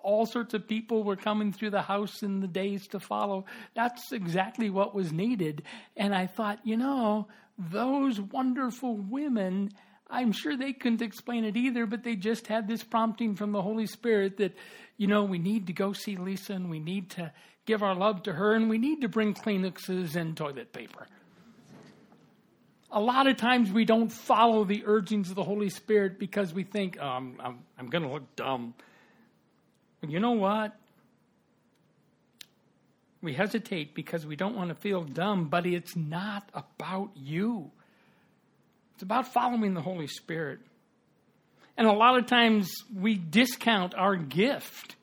all 0.02 0.26
sorts 0.26 0.54
of 0.54 0.66
people 0.66 1.04
were 1.04 1.16
coming 1.16 1.52
through 1.52 1.70
the 1.70 1.82
house 1.82 2.22
in 2.22 2.40
the 2.40 2.48
days 2.48 2.86
to 2.88 3.00
follow. 3.00 3.44
That's 3.74 4.12
exactly 4.12 4.70
what 4.70 4.94
was 4.94 5.12
needed. 5.12 5.62
And 5.96 6.14
I 6.14 6.26
thought, 6.26 6.60
you 6.64 6.76
know, 6.76 7.28
those 7.58 8.20
wonderful 8.20 8.96
women, 8.96 9.70
I'm 10.08 10.32
sure 10.32 10.56
they 10.56 10.72
couldn't 10.72 11.02
explain 11.02 11.44
it 11.44 11.56
either, 11.56 11.86
but 11.86 12.02
they 12.02 12.16
just 12.16 12.46
had 12.46 12.66
this 12.66 12.82
prompting 12.82 13.36
from 13.36 13.52
the 13.52 13.62
Holy 13.62 13.86
Spirit 13.86 14.38
that, 14.38 14.54
you 14.96 15.06
know, 15.06 15.25
we 15.25 15.38
need 15.38 15.66
to 15.66 15.72
go 15.72 15.92
see 15.92 16.16
Lisa 16.16 16.54
and 16.54 16.70
we 16.70 16.81
need 16.81 17.10
to 17.10 17.33
give 17.66 17.83
our 17.83 17.94
love 17.94 18.22
to 18.25 18.33
her 18.33 18.54
and 18.54 18.70
we 18.70 18.79
need 18.79 19.02
to 19.02 19.08
bring 19.08 19.35
Kleenexes 19.35 20.16
and 20.16 20.37
toilet 20.37 20.72
paper. 20.72 21.06
A 22.92 23.00
lot 23.00 23.26
of 23.26 23.36
times 23.36 23.70
we 23.70 23.84
don't 23.84 24.10
follow 24.10 24.64
the 24.64 24.82
urgings 24.84 25.30
of 25.30 25.36
the 25.36 25.44
Holy 25.44 25.70
Spirit 25.70 26.18
because 26.18 26.52
we 26.52 26.64
think, 26.64 26.98
oh, 27.00 27.06
I'm, 27.06 27.36
I'm, 27.40 27.58
I'm 27.78 27.86
going 27.88 28.02
to 28.02 28.10
look 28.10 28.36
dumb 28.36 28.74
you 30.08 30.20
know 30.20 30.32
what? 30.32 30.74
We 33.22 33.34
hesitate 33.34 33.94
because 33.94 34.24
we 34.24 34.36
don't 34.36 34.56
want 34.56 34.70
to 34.70 34.74
feel 34.74 35.02
dumb, 35.02 35.48
but 35.48 35.66
it's 35.66 35.94
not 35.94 36.48
about 36.54 37.10
you. 37.14 37.70
It's 38.94 39.02
about 39.02 39.32
following 39.32 39.74
the 39.74 39.82
Holy 39.82 40.06
Spirit. 40.06 40.60
And 41.76 41.86
a 41.86 41.92
lot 41.92 42.18
of 42.18 42.26
times 42.26 42.72
we 42.94 43.14
discount 43.14 43.94
our 43.94 44.16
gift. 44.16 44.96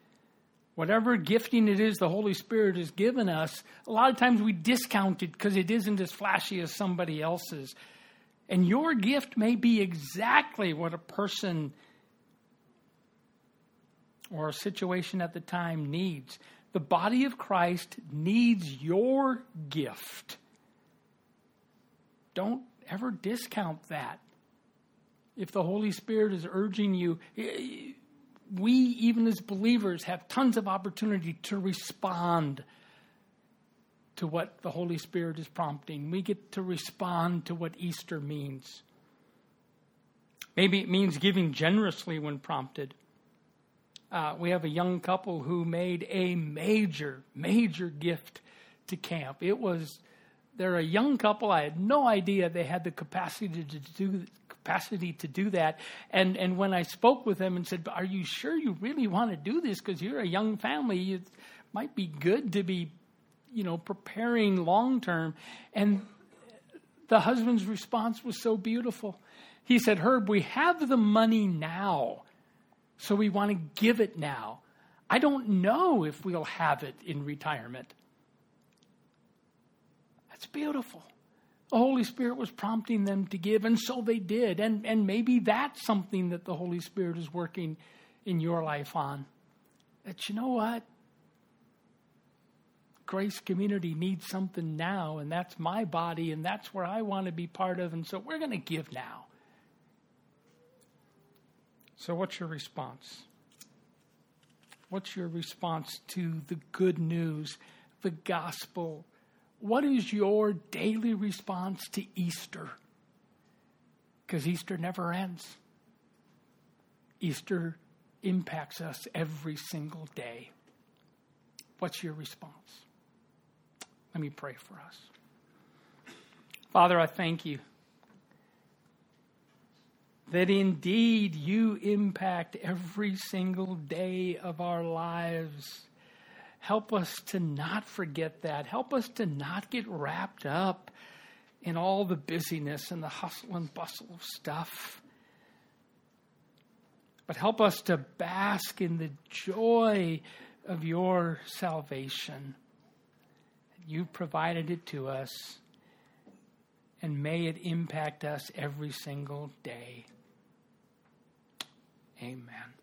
Whatever 0.77 1.17
gifting 1.17 1.67
it 1.67 1.79
is 1.79 1.97
the 1.97 2.07
Holy 2.07 2.35
Spirit 2.35 2.77
has 2.77 2.91
given 2.91 3.29
us, 3.29 3.63
a 3.87 3.91
lot 3.91 4.11
of 4.11 4.17
times 4.17 4.43
we 4.43 4.51
discount 4.51 5.23
it 5.23 5.31
because 5.31 5.57
it 5.57 5.71
isn't 5.71 5.99
as 5.99 6.11
flashy 6.11 6.61
as 6.61 6.71
somebody 6.71 7.19
else's. 7.19 7.73
And 8.47 8.63
your 8.63 8.93
gift 8.93 9.37
may 9.37 9.55
be 9.55 9.81
exactly 9.81 10.73
what 10.73 10.93
a 10.93 10.99
person 10.99 11.73
or 14.29 14.49
a 14.49 14.53
situation 14.53 15.19
at 15.19 15.33
the 15.33 15.39
time 15.39 15.89
needs. 15.89 16.37
The 16.73 16.79
body 16.79 17.25
of 17.25 17.39
Christ 17.39 17.95
needs 18.11 18.71
your 18.71 19.41
gift. 19.69 20.37
Don't 22.35 22.61
ever 22.87 23.09
discount 23.09 23.81
that. 23.89 24.19
If 25.35 25.51
the 25.51 25.63
Holy 25.63 25.91
Spirit 25.91 26.33
is 26.33 26.45
urging 26.47 26.93
you, 26.93 27.17
we, 28.53 28.71
even 28.73 29.27
as 29.27 29.39
believers, 29.39 30.03
have 30.03 30.27
tons 30.27 30.57
of 30.57 30.67
opportunity 30.67 31.33
to 31.43 31.57
respond 31.57 32.63
to 34.17 34.27
what 34.27 34.61
the 34.61 34.71
Holy 34.71 34.97
Spirit 34.97 35.39
is 35.39 35.47
prompting. 35.47 36.11
We 36.11 36.21
get 36.21 36.53
to 36.53 36.61
respond 36.61 37.45
to 37.45 37.55
what 37.55 37.73
Easter 37.77 38.19
means. 38.19 38.81
Maybe 40.55 40.79
it 40.79 40.89
means 40.89 41.17
giving 41.17 41.53
generously 41.53 42.17
when 42.17 42.39
prompted. 42.39 42.95
Uh, 44.11 44.35
we 44.39 44.49
have 44.51 44.63
a 44.63 44.69
young 44.69 44.99
couple 44.99 45.41
who 45.41 45.65
made 45.65 46.07
a 46.09 46.35
major, 46.35 47.23
major 47.35 47.89
gift 47.89 48.41
to 48.87 48.97
camp. 48.97 49.37
It 49.41 49.59
was, 49.59 49.99
they're 50.55 50.77
a 50.77 50.83
young 50.83 51.17
couple. 51.17 51.51
I 51.51 51.63
had 51.63 51.79
no 51.79 52.07
idea 52.07 52.49
they 52.49 52.63
had 52.63 52.83
the 52.83 52.91
capacity 52.91 53.63
to 53.63 53.79
do 53.97 54.25
capacity 54.67 55.13
to 55.13 55.27
do 55.27 55.49
that. 55.51 55.79
And 56.11 56.37
and 56.37 56.57
when 56.57 56.73
I 56.73 56.83
spoke 56.83 57.25
with 57.25 57.37
them 57.37 57.55
and 57.55 57.65
said, 57.65 57.87
"Are 57.91 58.03
you 58.03 58.25
sure 58.25 58.55
you 58.55 58.75
really 58.79 59.07
want 59.07 59.31
to 59.31 59.37
do 59.37 59.61
this? 59.61 59.79
Because 59.79 60.01
you're 60.01 60.19
a 60.19 60.27
young 60.27 60.57
family, 60.57 61.13
it 61.13 61.27
might 61.73 61.95
be 61.95 62.07
good 62.07 62.53
to 62.53 62.63
be, 62.63 62.91
you 63.53 63.63
know, 63.63 63.77
preparing 63.77 64.65
long 64.65 65.01
term." 65.01 65.35
And 65.73 66.05
the 67.07 67.19
husband's 67.19 67.65
response 67.65 68.23
was 68.23 68.41
so 68.41 68.57
beautiful. 68.57 69.19
He 69.63 69.79
said, 69.79 69.99
"Herb, 69.99 70.29
we 70.29 70.41
have 70.41 70.87
the 70.87 70.97
money 70.97 71.47
now, 71.47 72.23
so 72.97 73.15
we 73.15 73.29
want 73.29 73.51
to 73.51 73.81
give 73.81 74.01
it 74.01 74.17
now. 74.17 74.59
I 75.09 75.19
don't 75.19 75.61
know 75.61 76.03
if 76.03 76.25
we'll 76.25 76.43
have 76.45 76.83
it 76.83 76.95
in 77.05 77.23
retirement." 77.23 77.93
That's 80.29 80.45
beautiful. 80.45 81.03
The 81.69 81.77
Holy 81.77 82.03
Spirit 82.03 82.37
was 82.37 82.49
prompting 82.49 83.03
them 83.03 83.27
to 83.27 83.37
give, 83.37 83.65
and 83.65 83.77
so 83.77 84.01
they 84.01 84.19
did. 84.19 84.59
And, 84.59 84.85
and 84.85 85.05
maybe 85.05 85.39
that's 85.39 85.85
something 85.85 86.29
that 86.29 86.45
the 86.45 86.55
Holy 86.55 86.79
Spirit 86.79 87.17
is 87.17 87.33
working 87.33 87.75
in 88.25 88.39
your 88.39 88.63
life 88.63 88.95
on. 88.95 89.25
That 90.05 90.29
you 90.29 90.35
know 90.35 90.47
what? 90.47 90.83
Grace 93.05 93.39
Community 93.39 93.95
needs 93.95 94.27
something 94.27 94.75
now, 94.75 95.17
and 95.17 95.31
that's 95.31 95.57
my 95.57 95.85
body, 95.85 96.31
and 96.31 96.43
that's 96.43 96.73
where 96.73 96.85
I 96.85 97.01
want 97.01 97.25
to 97.25 97.31
be 97.31 97.47
part 97.47 97.79
of, 97.79 97.93
and 97.93 98.05
so 98.05 98.19
we're 98.19 98.37
going 98.37 98.51
to 98.51 98.57
give 98.57 98.91
now. 98.91 99.25
So, 101.95 102.13
what's 102.13 102.39
your 102.39 102.49
response? 102.49 103.23
What's 104.89 105.15
your 105.15 105.27
response 105.27 105.99
to 106.09 106.41
the 106.47 106.59
good 106.71 106.99
news, 106.99 107.57
the 108.01 108.11
gospel? 108.11 109.05
What 109.59 109.83
is 109.83 110.13
your 110.13 110.53
daily 110.53 111.13
response 111.13 111.83
to 111.93 112.03
Easter? 112.15 112.69
Because 114.25 114.47
Easter 114.47 114.77
never 114.77 115.11
ends. 115.11 115.47
Easter 117.19 117.77
impacts 118.23 118.81
us 118.81 119.07
every 119.15 119.55
single 119.55 120.07
day. 120.15 120.51
What's 121.79 122.03
your 122.03 122.13
response? 122.13 122.81
Let 124.13 124.21
me 124.21 124.29
pray 124.29 124.55
for 124.57 124.75
us. 124.85 124.97
Father, 126.71 126.99
I 126.99 127.05
thank 127.05 127.45
you 127.45 127.59
that 130.31 130.49
indeed 130.49 131.35
you 131.35 131.79
impact 131.81 132.57
every 132.57 133.15
single 133.15 133.75
day 133.75 134.37
of 134.37 134.59
our 134.59 134.83
lives. 134.83 135.81
Help 136.67 136.91
us 136.91 137.15
to 137.27 137.39
not 137.39 137.87
forget 137.87 138.41
that. 138.41 138.65
Help 138.65 138.93
us 138.93 139.07
to 139.07 139.25
not 139.25 139.69
get 139.69 139.87
wrapped 139.87 140.45
up 140.45 140.91
in 141.61 141.77
all 141.77 142.03
the 142.03 142.17
busyness 142.17 142.91
and 142.91 143.01
the 143.01 143.07
hustle 143.07 143.55
and 143.55 143.73
bustle 143.73 144.07
of 144.13 144.21
stuff. 144.21 145.01
But 147.25 147.37
help 147.37 147.61
us 147.61 147.79
to 147.83 147.95
bask 147.95 148.81
in 148.81 148.97
the 148.97 149.11
joy 149.29 150.19
of 150.67 150.83
your 150.83 151.39
salvation. 151.45 152.53
You've 153.87 154.11
provided 154.11 154.69
it 154.69 154.85
to 154.87 155.07
us, 155.07 155.31
and 157.01 157.23
may 157.23 157.45
it 157.45 157.59
impact 157.63 158.25
us 158.25 158.51
every 158.57 158.91
single 158.91 159.51
day. 159.63 160.05
Amen. 162.21 162.76